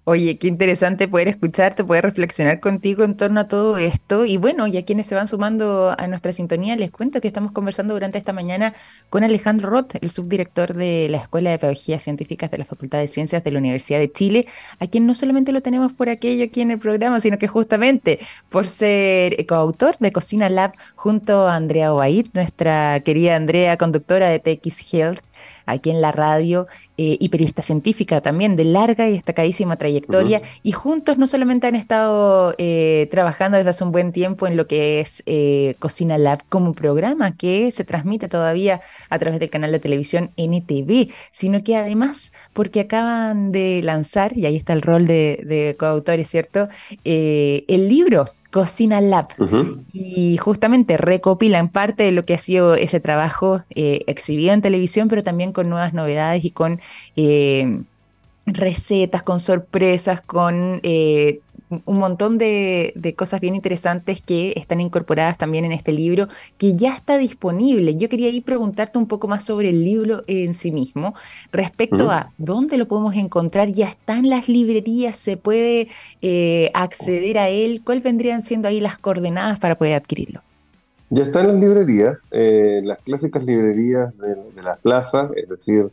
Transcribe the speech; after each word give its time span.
Oye, 0.05 0.37
qué 0.37 0.49
interesante 0.49 1.07
poder 1.07 1.29
escucharte, 1.29 1.81
poder 1.85 2.03
reflexionar 2.03 2.59
contigo 2.59 3.05
en 3.05 3.15
torno 3.15 3.39
a 3.39 3.47
todo 3.47 3.77
esto. 3.77 4.25
Y 4.25 4.35
bueno, 4.35 4.67
y 4.67 4.75
a 4.75 4.83
quienes 4.83 5.07
se 5.07 5.15
van 5.15 5.29
sumando 5.29 5.95
a 5.97 6.07
nuestra 6.07 6.33
sintonía, 6.33 6.75
les 6.75 6.91
cuento 6.91 7.21
que 7.21 7.29
estamos 7.29 7.53
conversando 7.53 7.93
durante 7.93 8.17
esta 8.17 8.33
mañana 8.33 8.73
con 9.09 9.23
Alejandro 9.23 9.69
Roth, 9.69 9.95
el 10.01 10.09
subdirector 10.09 10.73
de 10.73 11.07
la 11.09 11.19
Escuela 11.19 11.51
de 11.51 11.57
Pedagogías 11.59 12.03
Científicas 12.03 12.51
de 12.51 12.57
la 12.57 12.65
Facultad 12.65 12.99
de 12.99 13.07
Ciencias 13.07 13.45
de 13.45 13.51
la 13.51 13.59
Universidad 13.59 13.99
de 13.99 14.11
Chile, 14.11 14.45
a 14.77 14.87
quien 14.87 15.07
no 15.07 15.15
solamente 15.15 15.53
lo 15.53 15.61
tenemos 15.61 15.93
por 15.93 16.09
aquello 16.09 16.43
aquí 16.43 16.59
en 16.59 16.71
el 16.71 16.79
programa, 16.79 17.21
sino 17.21 17.37
que 17.37 17.47
justamente 17.47 18.19
por 18.49 18.67
ser 18.67 19.45
coautor 19.45 19.95
de 19.99 20.11
Cocina 20.11 20.49
Lab 20.49 20.73
junto 20.95 21.47
a 21.47 21.55
Andrea 21.55 21.93
Obaid, 21.93 22.27
nuestra 22.33 22.99
querida 23.05 23.37
Andrea, 23.37 23.77
conductora 23.77 24.27
de 24.27 24.39
TX 24.39 24.93
Health 24.93 25.23
aquí 25.65 25.89
en 25.89 26.01
la 26.01 26.11
radio 26.11 26.67
eh, 26.97 27.17
y 27.19 27.29
periodista 27.29 27.61
científica 27.61 28.21
también 28.21 28.55
de 28.55 28.65
larga 28.65 29.09
y 29.09 29.13
destacadísima 29.13 29.77
trayectoria. 29.77 30.41
Y 30.61 30.71
juntos 30.71 31.17
no 31.17 31.27
solamente 31.27 31.67
han 31.67 31.75
estado 31.75 32.53
eh, 32.57 33.07
trabajando 33.11 33.57
desde 33.57 33.71
hace 33.71 33.83
un 33.83 33.91
buen 33.91 34.11
tiempo 34.11 34.47
en 34.47 34.57
lo 34.57 34.67
que 34.67 34.99
es 34.99 35.23
eh, 35.25 35.75
Cocina 35.79 36.17
Lab 36.17 36.43
como 36.49 36.73
programa 36.73 37.35
que 37.35 37.71
se 37.71 37.83
transmite 37.83 38.27
todavía 38.27 38.81
a 39.09 39.19
través 39.19 39.39
del 39.39 39.49
canal 39.49 39.71
de 39.71 39.79
televisión 39.79 40.31
NTV, 40.37 41.11
sino 41.31 41.63
que 41.63 41.77
además 41.77 42.31
porque 42.53 42.81
acaban 42.81 43.51
de 43.51 43.81
lanzar, 43.83 44.37
y 44.37 44.45
ahí 44.45 44.55
está 44.55 44.73
el 44.73 44.81
rol 44.81 45.07
de, 45.07 45.43
de 45.45 45.75
coautores, 45.77 46.29
¿cierto? 46.29 46.67
el 47.03 47.89
libro 47.89 48.27
Cocina 48.53 49.01
Lab. 49.01 49.29
Y 49.93 50.37
justamente 50.37 50.95
recopilan 50.95 51.69
parte 51.69 52.03
de 52.03 52.11
lo 52.11 52.23
que 52.23 52.35
ha 52.35 52.37
sido 52.37 52.75
ese 52.75 52.99
trabajo 52.99 53.63
eh, 53.71 54.03
exhibido 54.05 54.53
en 54.53 54.61
televisión, 54.61 55.07
pero 55.07 55.23
también 55.23 55.51
con 55.53 55.69
nuevas 55.69 55.95
novedades 55.95 56.45
y 56.45 56.51
con 56.51 56.79
eh, 57.15 57.79
recetas, 58.45 59.23
con 59.23 59.39
sorpresas, 59.39 60.21
con 60.21 60.81
eh, 60.83 61.39
un 61.85 61.97
montón 61.97 62.37
de, 62.37 63.13
cosas 63.17 63.41
bien 63.41 63.55
interesantes 63.55 64.21
que 64.21 64.53
están 64.55 64.79
incorporadas 64.81 65.37
también 65.37 65.65
en 65.65 65.71
este 65.71 65.91
libro, 65.91 66.27
que 66.57 66.75
ya 66.75 66.95
está 66.95 67.17
disponible. 67.17 67.95
Yo 67.95 68.09
quería 68.09 68.29
ir 68.29 68.43
preguntarte 68.43 68.97
un 68.97 69.07
poco 69.07 69.27
más 69.27 69.43
sobre 69.43 69.69
el 69.69 69.83
libro 69.83 70.23
en 70.27 70.53
sí 70.53 70.71
mismo, 70.71 71.13
respecto 71.51 72.11
a 72.11 72.31
dónde 72.37 72.77
lo 72.77 72.87
podemos 72.87 73.15
encontrar, 73.15 73.69
ya 73.69 73.87
está 73.87 74.17
en 74.17 74.29
las 74.29 74.47
librerías, 74.47 75.17
se 75.17 75.37
puede 75.37 75.87
eh, 76.21 76.71
acceder 76.73 77.37
a 77.37 77.49
él, 77.49 77.81
¿cuáles 77.83 78.03
vendrían 78.03 78.43
siendo 78.43 78.67
ahí 78.67 78.79
las 78.79 78.97
coordenadas 78.97 79.59
para 79.59 79.75
poder 79.75 79.95
adquirirlo? 79.95 80.41
Ya 81.09 81.23
está 81.23 81.41
en 81.41 81.47
las 81.47 81.55
librerías, 81.57 82.23
eh, 82.31 82.81
las 82.83 82.97
clásicas 82.99 83.43
librerías 83.43 84.11
de, 84.17 84.63
las 84.63 84.77
plazas, 84.77 85.31
es 85.35 85.47
decir, 85.47 85.89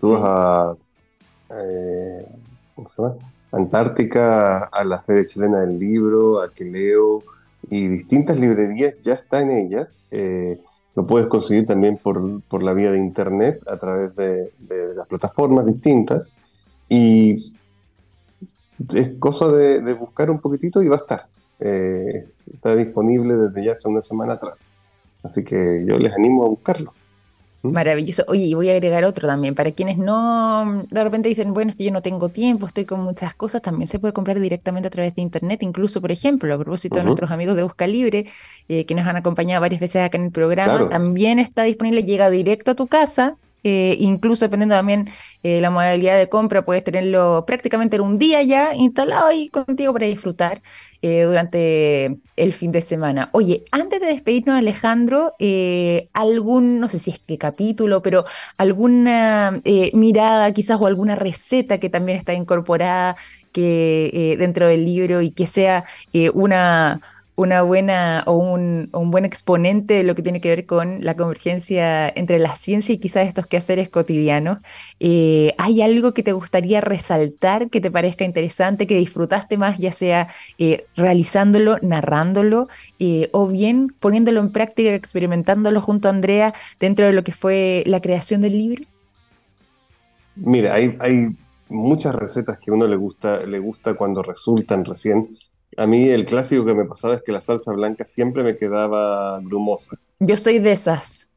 tú 0.00 0.12
vas 0.12 0.22
a... 0.24 0.74
Eh, 1.50 2.26
¿Cómo 2.74 2.86
se 2.86 3.02
llama? 3.02 3.14
Antártica, 3.52 4.64
a 4.64 4.84
la 4.84 5.00
Feria 5.00 5.26
Chilena 5.26 5.60
del 5.60 5.78
Libro, 5.78 6.40
a 6.40 6.52
Queleo 6.52 7.22
y 7.68 7.88
distintas 7.88 8.38
librerías 8.38 8.94
ya 9.02 9.14
están 9.14 9.50
en 9.50 9.66
ellas. 9.66 10.02
Eh, 10.10 10.60
lo 10.94 11.06
puedes 11.06 11.28
conseguir 11.28 11.66
también 11.66 11.98
por, 11.98 12.42
por, 12.42 12.62
la 12.62 12.72
vía 12.72 12.90
de 12.90 12.98
internet 12.98 13.60
a 13.68 13.76
través 13.76 14.14
de, 14.16 14.52
las 14.94 15.06
plataformas 15.06 15.66
distintas. 15.66 16.30
Y 16.88 17.34
es 18.94 19.12
cosa 19.18 19.48
de, 19.52 19.94
buscar 19.94 20.30
un 20.30 20.40
poquitito 20.40 20.82
y 20.82 20.88
va 20.88 20.96
a 20.96 20.98
estar. 20.98 21.26
Eh, 21.60 22.28
está 22.52 22.74
disponible 22.74 23.36
desde 23.36 23.64
ya 23.64 23.72
hace 23.72 23.88
una 23.88 24.02
semana 24.02 24.34
atrás. 24.34 24.54
Así 25.22 25.44
que 25.44 25.84
yo 25.86 25.98
les 25.98 26.12
animo 26.12 26.44
a 26.44 26.48
buscarlo. 26.48 26.92
Maravilloso. 27.62 28.24
Oye, 28.26 28.44
y 28.44 28.54
voy 28.54 28.70
a 28.70 28.72
agregar 28.72 29.04
otro 29.04 29.28
también. 29.28 29.54
Para 29.54 29.72
quienes 29.72 29.98
no, 29.98 30.84
de 30.90 31.04
repente 31.04 31.28
dicen, 31.28 31.52
bueno, 31.52 31.72
es 31.72 31.76
que 31.76 31.84
yo 31.84 31.90
no 31.90 32.00
tengo 32.00 32.30
tiempo, 32.30 32.66
estoy 32.66 32.86
con 32.86 33.00
muchas 33.00 33.34
cosas, 33.34 33.60
también 33.60 33.86
se 33.86 33.98
puede 33.98 34.14
comprar 34.14 34.40
directamente 34.40 34.86
a 34.88 34.90
través 34.90 35.14
de 35.14 35.22
Internet. 35.22 35.62
Incluso, 35.62 36.00
por 36.00 36.10
ejemplo, 36.10 36.52
a 36.54 36.58
propósito 36.58 36.96
de 36.96 37.04
nuestros 37.04 37.30
amigos 37.30 37.56
de 37.56 37.62
Busca 37.62 37.86
Libre, 37.86 38.26
eh, 38.68 38.86
que 38.86 38.94
nos 38.94 39.06
han 39.06 39.16
acompañado 39.16 39.60
varias 39.60 39.80
veces 39.80 40.02
acá 40.02 40.16
en 40.16 40.24
el 40.24 40.32
programa, 40.32 40.88
también 40.88 41.38
está 41.38 41.64
disponible, 41.64 42.02
llega 42.02 42.30
directo 42.30 42.70
a 42.70 42.74
tu 42.74 42.86
casa 42.86 43.36
eh, 43.62 43.96
incluso 44.00 44.44
dependiendo 44.44 44.74
también 44.74 45.08
eh, 45.42 45.60
la 45.60 45.70
modalidad 45.70 46.16
de 46.18 46.28
compra, 46.28 46.64
puedes 46.64 46.84
tenerlo 46.84 47.44
prácticamente 47.46 47.96
en 47.96 48.02
un 48.02 48.18
día 48.18 48.42
ya 48.42 48.74
instalado 48.74 49.26
ahí 49.26 49.48
contigo 49.48 49.92
para 49.92 50.06
disfrutar 50.06 50.62
eh, 51.02 51.22
durante 51.22 52.16
el 52.36 52.52
fin 52.52 52.72
de 52.72 52.80
semana. 52.80 53.30
Oye, 53.32 53.64
antes 53.70 54.00
de 54.00 54.06
despedirnos, 54.06 54.58
Alejandro, 54.58 55.34
algún, 56.12 56.80
no 56.80 56.88
sé 56.88 56.98
si 56.98 57.10
es 57.10 57.20
qué 57.26 57.38
capítulo, 57.38 58.02
pero 58.02 58.24
alguna 58.56 59.60
mirada 59.92 60.52
quizás 60.52 60.80
o 60.80 60.86
alguna 60.86 61.16
receta 61.16 61.78
que 61.78 61.90
también 61.90 62.18
está 62.18 62.34
incorporada 62.34 63.16
que 63.52 64.36
dentro 64.38 64.66
del 64.68 64.84
libro 64.84 65.22
y 65.22 65.30
que 65.32 65.46
sea 65.46 65.84
una 66.34 67.00
una 67.40 67.62
buena 67.62 68.22
o 68.26 68.34
un, 68.36 68.90
buen 68.92 69.24
exponente 69.24 69.94
de 69.94 70.02
lo 70.02 70.14
que 70.14 70.22
tiene 70.22 70.42
que 70.42 70.50
ver 70.50 70.66
con 70.66 71.02
la 71.02 71.16
convergencia 71.16 72.06
entre 72.06 72.38
la 72.38 72.54
ciencia 72.54 72.94
y 72.94 72.98
quizás 72.98 73.26
estos 73.26 73.46
quehaceres 73.46 73.88
cotidianos. 73.88 74.58
Eh, 75.00 75.54
¿Hay 75.56 75.80
algo 75.80 76.12
que 76.12 76.22
te 76.22 76.32
gustaría 76.32 76.82
resaltar, 76.82 77.70
que 77.70 77.80
te 77.80 77.90
parezca 77.90 78.26
interesante, 78.26 78.86
que 78.86 78.98
disfrutaste 78.98 79.56
más, 79.56 79.78
ya 79.78 79.90
sea 79.90 80.28
eh, 80.58 80.84
realizándolo, 80.96 81.78
narrándolo, 81.80 82.68
eh, 82.98 83.30
o 83.32 83.46
bien 83.46 83.88
poniéndolo 84.00 84.40
en 84.40 84.52
práctica, 84.52 84.92
experimentándolo 84.92 85.80
junto 85.80 86.08
a 86.08 86.10
Andrea 86.10 86.52
dentro 86.78 87.06
de 87.06 87.14
lo 87.14 87.24
que 87.24 87.32
fue 87.32 87.84
la 87.86 88.02
creación 88.02 88.42
del 88.42 88.52
libro? 88.52 88.84
Mira, 90.36 90.74
hay, 90.74 90.94
hay 91.00 91.34
muchas 91.70 92.14
recetas 92.14 92.58
que 92.58 92.70
a 92.70 92.74
uno 92.74 92.86
le 92.86 92.96
gusta, 92.96 93.46
le 93.46 93.58
gusta 93.60 93.94
cuando 93.94 94.22
resultan 94.22 94.84
recién 94.84 95.30
a 95.76 95.86
mí 95.86 96.08
el 96.08 96.24
clásico 96.24 96.64
que 96.64 96.74
me 96.74 96.84
pasaba 96.84 97.14
es 97.14 97.22
que 97.22 97.32
la 97.32 97.40
salsa 97.40 97.72
blanca 97.72 98.04
siempre 98.04 98.42
me 98.42 98.56
quedaba 98.56 99.40
grumosa. 99.40 99.96
Yo 100.18 100.36
soy 100.36 100.58
de 100.58 100.72
esas. 100.72 101.28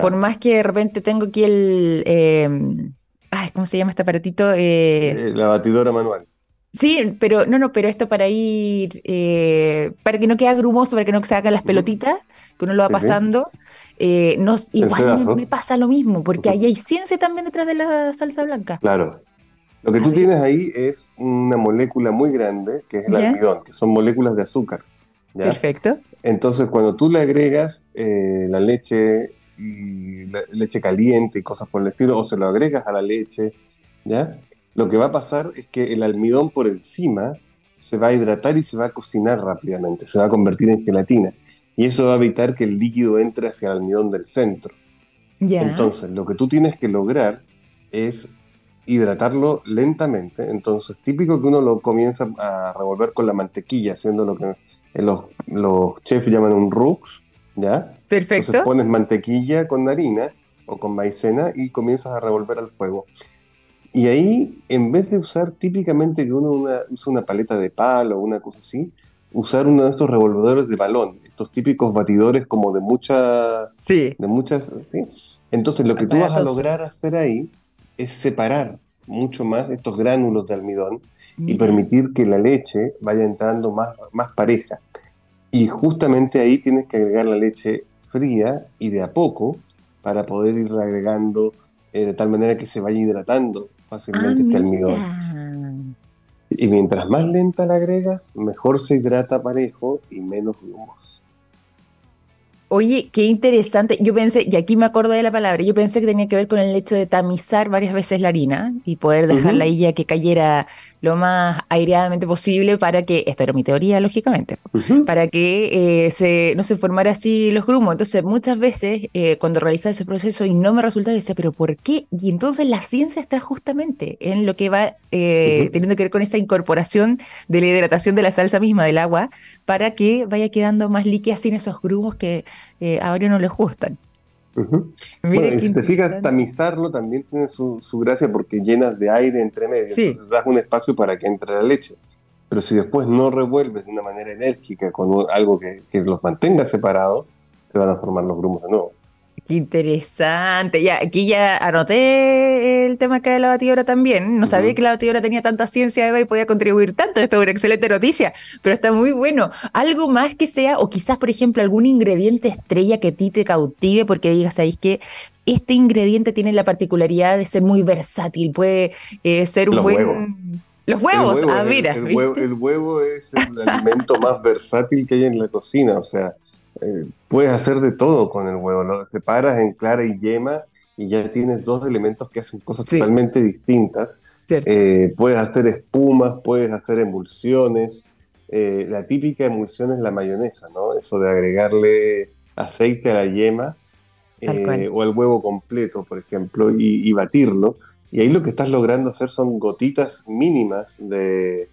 Por 0.00 0.16
más 0.16 0.38
que 0.38 0.56
de 0.56 0.62
repente 0.62 1.00
tengo 1.00 1.26
aquí 1.26 1.44
el... 1.44 2.94
Ay, 3.34 3.50
¿Cómo 3.50 3.64
se 3.64 3.78
llama 3.78 3.92
este 3.92 4.02
aparatito? 4.02 4.52
Eh, 4.52 5.28
eh, 5.28 5.32
la 5.34 5.48
batidora 5.48 5.90
manual. 5.90 6.26
Sí, 6.74 7.16
pero 7.18 7.46
no, 7.46 7.58
no, 7.58 7.72
pero 7.72 7.88
esto 7.88 8.06
para 8.06 8.28
ir, 8.28 9.00
eh, 9.04 9.92
para 10.02 10.18
que 10.18 10.26
no 10.26 10.36
quede 10.36 10.54
grumoso, 10.54 10.96
para 10.96 11.06
que 11.06 11.12
no 11.12 11.24
se 11.24 11.34
hagan 11.34 11.54
las 11.54 11.62
pelotitas, 11.62 12.16
que 12.58 12.64
uno 12.66 12.74
lo 12.74 12.82
va 12.82 12.90
pasando. 12.90 13.44
igual 13.98 15.36
me, 15.36 15.46
pasa 15.46 15.78
lo 15.78 15.88
mismo, 15.88 16.22
porque 16.22 16.50
ahí 16.50 16.66
hay 16.66 16.76
ciencia 16.76 17.18
también 17.18 17.46
detrás 17.46 17.66
de 17.66 17.74
la 17.74 18.12
salsa 18.12 18.44
blanca. 18.44 18.78
Claro, 18.78 19.22
lo 19.82 19.92
que 19.92 20.00
tú 20.00 20.12
tienes 20.12 20.36
ahí 20.36 20.70
es 20.74 21.08
una 21.16 21.56
molécula 21.56 22.12
muy 22.12 22.30
grande, 22.30 22.82
que 22.88 22.98
es 22.98 23.08
el 23.08 23.16
almidón, 23.16 23.64
que 23.64 23.72
son 23.72 23.90
moléculas 23.90 24.36
de 24.36 24.42
azúcar. 24.42 24.84
Perfecto. 25.36 25.98
Entonces, 26.22 26.68
cuando 26.68 26.94
tú 26.94 27.10
le 27.10 27.20
agregas 27.20 27.88
eh, 27.94 28.46
la 28.48 28.60
leche 28.60 29.26
y 29.58 30.26
leche 30.52 30.80
caliente 30.80 31.40
y 31.40 31.42
cosas 31.42 31.68
por 31.68 31.82
el 31.82 31.88
estilo, 31.88 32.16
o 32.16 32.26
se 32.26 32.36
lo 32.36 32.46
agregas 32.46 32.86
a 32.86 32.92
la 32.92 33.02
leche, 33.02 33.52
¿ya? 34.04 34.38
Lo 34.74 34.88
que 34.88 34.96
va 34.96 35.06
a 35.06 35.12
pasar 35.12 35.50
es 35.56 35.66
que 35.66 35.92
el 35.92 36.02
almidón 36.02 36.50
por 36.50 36.66
encima 36.68 37.34
se 37.78 37.98
va 37.98 38.08
a 38.08 38.12
hidratar 38.12 38.56
y 38.56 38.62
se 38.62 38.76
va 38.76 38.86
a 38.86 38.90
cocinar 38.90 39.40
rápidamente, 39.40 40.06
se 40.06 40.18
va 40.18 40.26
a 40.26 40.28
convertir 40.28 40.70
en 40.70 40.84
gelatina. 40.84 41.34
Y 41.74 41.86
eso 41.86 42.06
va 42.06 42.12
a 42.12 42.16
evitar 42.16 42.54
que 42.54 42.64
el 42.64 42.78
líquido 42.78 43.18
entre 43.18 43.48
hacia 43.48 43.66
el 43.66 43.78
almidón 43.78 44.10
del 44.10 44.26
centro. 44.26 44.72
Entonces, 45.40 46.10
lo 46.10 46.24
que 46.24 46.36
tú 46.36 46.46
tienes 46.46 46.78
que 46.78 46.88
lograr 46.88 47.42
es 47.90 48.30
hidratarlo 48.86 49.62
lentamente. 49.64 50.50
Entonces, 50.50 50.96
típico 51.02 51.40
que 51.40 51.48
uno 51.48 51.60
lo 51.60 51.80
comienza 51.80 52.28
a 52.38 52.74
revolver 52.76 53.12
con 53.12 53.26
la 53.26 53.32
mantequilla, 53.32 53.92
haciendo 53.92 54.24
lo 54.24 54.36
que 54.36 54.56
los, 54.94 55.24
los 55.46 56.02
chefs 56.02 56.26
llaman 56.26 56.52
un 56.52 56.70
rux, 56.70 57.24
¿ya? 57.56 57.98
Perfecto. 58.08 58.52
Entonces 58.52 58.62
pones 58.62 58.86
mantequilla 58.86 59.68
con 59.68 59.88
harina 59.88 60.34
o 60.66 60.76
con 60.78 60.94
maicena 60.94 61.50
y 61.54 61.70
comienzas 61.70 62.12
a 62.12 62.20
revolver 62.20 62.58
al 62.58 62.70
fuego. 62.70 63.06
Y 63.92 64.06
ahí, 64.06 64.62
en 64.68 64.90
vez 64.90 65.10
de 65.10 65.18
usar 65.18 65.52
típicamente 65.52 66.24
que 66.24 66.32
uno 66.32 66.50
usa 66.90 67.10
una 67.10 67.22
paleta 67.22 67.58
de 67.58 67.70
palo 67.70 68.16
o 68.16 68.20
una 68.20 68.40
cosa 68.40 68.58
así, 68.60 68.90
usar 69.32 69.66
uno 69.66 69.84
de 69.84 69.90
estos 69.90 70.08
revolvedores 70.08 70.68
de 70.68 70.76
balón, 70.76 71.18
estos 71.24 71.50
típicos 71.50 71.92
batidores 71.92 72.46
como 72.46 72.72
de 72.72 72.80
muchas... 72.80 73.68
Sí. 73.76 74.14
De 74.18 74.26
muchas... 74.26 74.72
¿sí? 74.88 75.06
Entonces, 75.50 75.86
lo 75.86 75.94
que 75.94 76.06
tú 76.06 76.18
vas 76.18 76.32
a 76.32 76.42
lograr 76.42 76.80
hacer 76.80 77.14
ahí 77.14 77.50
es 77.96 78.12
separar 78.12 78.78
mucho 79.06 79.44
más 79.44 79.70
estos 79.70 79.96
gránulos 79.96 80.46
de 80.46 80.54
almidón 80.54 81.00
y 81.38 81.56
permitir 81.56 82.12
que 82.12 82.26
la 82.26 82.38
leche 82.38 82.94
vaya 83.00 83.24
entrando 83.24 83.72
más, 83.72 83.94
más 84.12 84.32
pareja. 84.32 84.80
Y 85.50 85.66
justamente 85.66 86.40
ahí 86.40 86.58
tienes 86.58 86.86
que 86.86 86.98
agregar 86.98 87.26
la 87.26 87.36
leche 87.36 87.84
fría 88.10 88.66
y 88.78 88.90
de 88.90 89.02
a 89.02 89.12
poco 89.12 89.56
para 90.02 90.26
poder 90.26 90.56
ir 90.56 90.72
agregando 90.72 91.52
eh, 91.92 92.06
de 92.06 92.14
tal 92.14 92.28
manera 92.28 92.56
que 92.56 92.66
se 92.66 92.80
vaya 92.80 92.98
hidratando 92.98 93.68
fácilmente 93.88 94.42
ah, 94.42 94.46
este 94.46 94.56
almidón. 94.56 95.96
Y 96.50 96.68
mientras 96.68 97.08
más 97.08 97.24
lenta 97.24 97.66
la 97.66 97.74
agregas, 97.74 98.20
mejor 98.34 98.78
se 98.78 98.96
hidrata 98.96 99.42
parejo 99.42 100.00
y 100.10 100.20
menos 100.20 100.56
grumos. 100.60 101.22
Oye, 102.74 103.10
qué 103.12 103.24
interesante. 103.24 103.98
Yo 104.00 104.14
pensé, 104.14 104.46
y 104.50 104.56
aquí 104.56 104.76
me 104.76 104.86
acuerdo 104.86 105.12
de 105.12 105.22
la 105.22 105.30
palabra, 105.30 105.62
yo 105.62 105.74
pensé 105.74 106.00
que 106.00 106.06
tenía 106.06 106.26
que 106.26 106.36
ver 106.36 106.48
con 106.48 106.58
el 106.58 106.74
hecho 106.74 106.94
de 106.94 107.04
tamizar 107.04 107.68
varias 107.68 107.92
veces 107.92 108.18
la 108.22 108.28
harina 108.28 108.72
y 108.86 108.96
poder 108.96 109.26
dejarla 109.26 109.64
ahí 109.64 109.76
ya 109.76 109.92
que 109.92 110.06
cayera 110.06 110.66
lo 111.02 111.16
más 111.16 111.60
aireadamente 111.68 112.26
posible 112.26 112.78
para 112.78 113.02
que, 113.02 113.24
esto 113.26 113.42
era 113.42 113.52
mi 113.52 113.62
teoría, 113.64 114.00
lógicamente, 114.00 114.56
para 115.04 115.26
que 115.26 116.06
eh, 116.06 116.10
se, 116.12 116.54
no 116.56 116.62
se 116.62 116.76
formara 116.76 117.10
así 117.10 117.50
los 117.50 117.66
grumos. 117.66 117.92
Entonces, 117.92 118.22
muchas 118.22 118.58
veces 118.58 119.08
eh, 119.12 119.36
cuando 119.36 119.60
realizaba 119.60 119.90
ese 119.90 120.06
proceso 120.06 120.46
y 120.46 120.54
no 120.54 120.72
me 120.72 120.80
resultaba, 120.80 121.14
decía, 121.14 121.34
pero 121.34 121.52
¿por 121.52 121.76
qué? 121.76 122.06
Y 122.10 122.30
entonces 122.30 122.66
la 122.66 122.80
ciencia 122.82 123.20
está 123.20 123.38
justamente 123.38 124.16
en 124.20 124.46
lo 124.46 124.56
que 124.56 124.70
va 124.70 124.94
eh, 125.10 125.68
teniendo 125.72 125.94
que 125.96 126.04
ver 126.04 126.10
con 126.10 126.22
esa 126.22 126.38
incorporación 126.38 127.20
de 127.48 127.60
la 127.60 127.66
hidratación 127.66 128.14
de 128.14 128.22
la 128.22 128.30
salsa 128.30 128.60
misma 128.60 128.84
del 128.86 128.96
agua 128.96 129.28
para 129.64 129.94
que 129.94 130.26
vaya 130.26 130.48
quedando 130.48 130.88
más 130.88 131.06
líquida 131.06 131.36
sin 131.36 131.54
esos 131.54 131.80
grumos 131.80 132.14
que 132.14 132.44
a 133.00 133.10
varios 133.10 133.30
no 133.30 133.38
les 133.38 133.50
gustan. 133.50 133.98
bueno, 134.54 135.46
y 135.46 135.60
si 135.60 135.72
te 135.72 135.82
fijas, 135.82 136.20
tamizarlo 136.20 136.90
también 136.90 137.22
tiene 137.22 137.48
su, 137.48 137.80
gracia 138.00 138.30
porque 138.30 138.60
llenas 138.60 138.98
de 138.98 139.08
aire 139.08 139.40
entre 139.40 139.68
medio, 139.68 139.94
entonces 139.96 140.28
das 140.28 140.44
un 140.46 140.58
espacio 140.58 140.94
para 140.94 141.18
que 141.18 141.26
entre 141.26 141.54
la 141.54 141.62
leche. 141.62 141.94
Pero 142.48 142.60
si 142.60 142.74
después 142.74 143.06
no 143.06 143.30
revuelves 143.30 143.86
de 143.86 143.92
una 143.92 144.02
manera 144.02 144.32
enérgica 144.32 144.92
con 144.92 145.10
algo 145.32 145.58
que, 145.58 145.82
que 145.90 146.02
los 146.02 146.22
mantenga 146.22 146.66
separados, 146.68 147.26
se 147.72 147.78
van 147.78 147.88
a 147.88 147.96
formar 147.96 148.24
los 148.24 148.36
grumos 148.36 148.62
de 148.62 148.68
nuevo. 148.68 148.92
Qué 149.52 149.58
interesante. 149.58 150.82
Ya, 150.82 150.96
aquí 151.02 151.26
ya 151.26 151.58
anoté 151.58 152.86
el 152.86 152.96
tema 152.96 153.16
acá 153.16 153.34
de 153.34 153.38
la 153.38 153.48
batidora 153.48 153.84
también. 153.84 154.40
No 154.40 154.46
sabía 154.46 154.74
que 154.74 154.80
la 154.80 154.92
batidora 154.92 155.20
tenía 155.20 155.42
tanta 155.42 155.66
ciencia 155.66 156.18
y 156.18 156.24
podía 156.24 156.46
contribuir 156.46 156.94
tanto. 156.96 157.20
Esto 157.20 157.36
es 157.36 157.42
una 157.42 157.50
excelente 157.50 157.86
noticia, 157.86 158.32
pero 158.62 158.74
está 158.74 158.92
muy 158.92 159.12
bueno. 159.12 159.50
Algo 159.74 160.08
más 160.08 160.34
que 160.36 160.46
sea, 160.46 160.78
o 160.78 160.88
quizás, 160.88 161.18
por 161.18 161.28
ejemplo, 161.28 161.62
algún 161.62 161.84
ingrediente 161.84 162.48
estrella 162.48 162.98
que 162.98 163.08
a 163.08 163.12
ti 163.12 163.30
te 163.30 163.44
cautive 163.44 164.06
porque 164.06 164.30
digas, 164.30 164.54
¿sabéis 164.54 164.78
que 164.78 165.00
este 165.44 165.74
ingrediente 165.74 166.32
tiene 166.32 166.54
la 166.54 166.64
particularidad 166.64 167.36
de 167.36 167.44
ser 167.44 167.60
muy 167.60 167.82
versátil? 167.82 168.52
Puede 168.52 168.92
eh, 169.22 169.44
ser 169.44 169.68
un 169.68 169.82
buen. 169.82 170.16
Los 170.86 171.02
huevos, 171.02 171.40
ah, 171.46 171.62
mira. 171.68 171.94
El, 171.94 172.06
el, 172.08 172.54
huevo, 172.54 173.02
es 173.02 173.34
el 173.34 173.68
alimento 173.68 174.18
más 174.18 174.40
versátil 174.42 175.06
que 175.06 175.16
hay 175.16 175.24
en 175.26 175.38
la 175.38 175.48
cocina. 175.48 175.98
O 175.98 176.04
sea, 176.04 176.34
eh, 176.82 177.06
puedes 177.28 177.50
hacer 177.50 177.80
de 177.80 177.92
todo 177.92 178.30
con 178.30 178.48
el 178.48 178.56
huevo, 178.56 178.82
lo 178.82 179.06
separas 179.06 179.58
en 179.58 179.72
clara 179.72 180.04
y 180.04 180.18
yema 180.18 180.64
y 180.96 181.08
ya 181.08 181.32
tienes 181.32 181.64
dos 181.64 181.86
elementos 181.86 182.28
que 182.30 182.40
hacen 182.40 182.60
cosas 182.60 182.84
totalmente 182.84 183.42
distintas. 183.42 184.44
Eh, 184.48 185.14
puedes 185.16 185.38
hacer 185.38 185.66
espumas, 185.66 186.36
puedes 186.42 186.72
hacer 186.72 186.98
emulsiones. 186.98 188.04
Eh, 188.48 188.86
la 188.88 189.06
típica 189.06 189.46
emulsión 189.46 189.92
es 189.92 189.98
la 189.98 190.10
mayonesa, 190.10 190.68
¿no? 190.74 190.94
Eso 190.94 191.18
de 191.18 191.30
agregarle 191.30 192.30
aceite 192.56 193.10
a 193.10 193.14
la 193.14 193.26
yema 193.26 193.76
o 194.90 195.02
al 195.02 195.16
huevo 195.16 195.40
completo, 195.40 196.04
por 196.04 196.18
ejemplo, 196.18 196.70
y, 196.76 197.12
batirlo. 197.12 197.78
Y 198.10 198.20
ahí 198.20 198.28
lo 198.28 198.42
que 198.42 198.50
estás 198.50 198.68
logrando 198.68 199.10
hacer 199.10 199.30
son 199.30 199.58
gotitas 199.58 200.24
mínimas 200.26 200.96
de, 200.98 201.68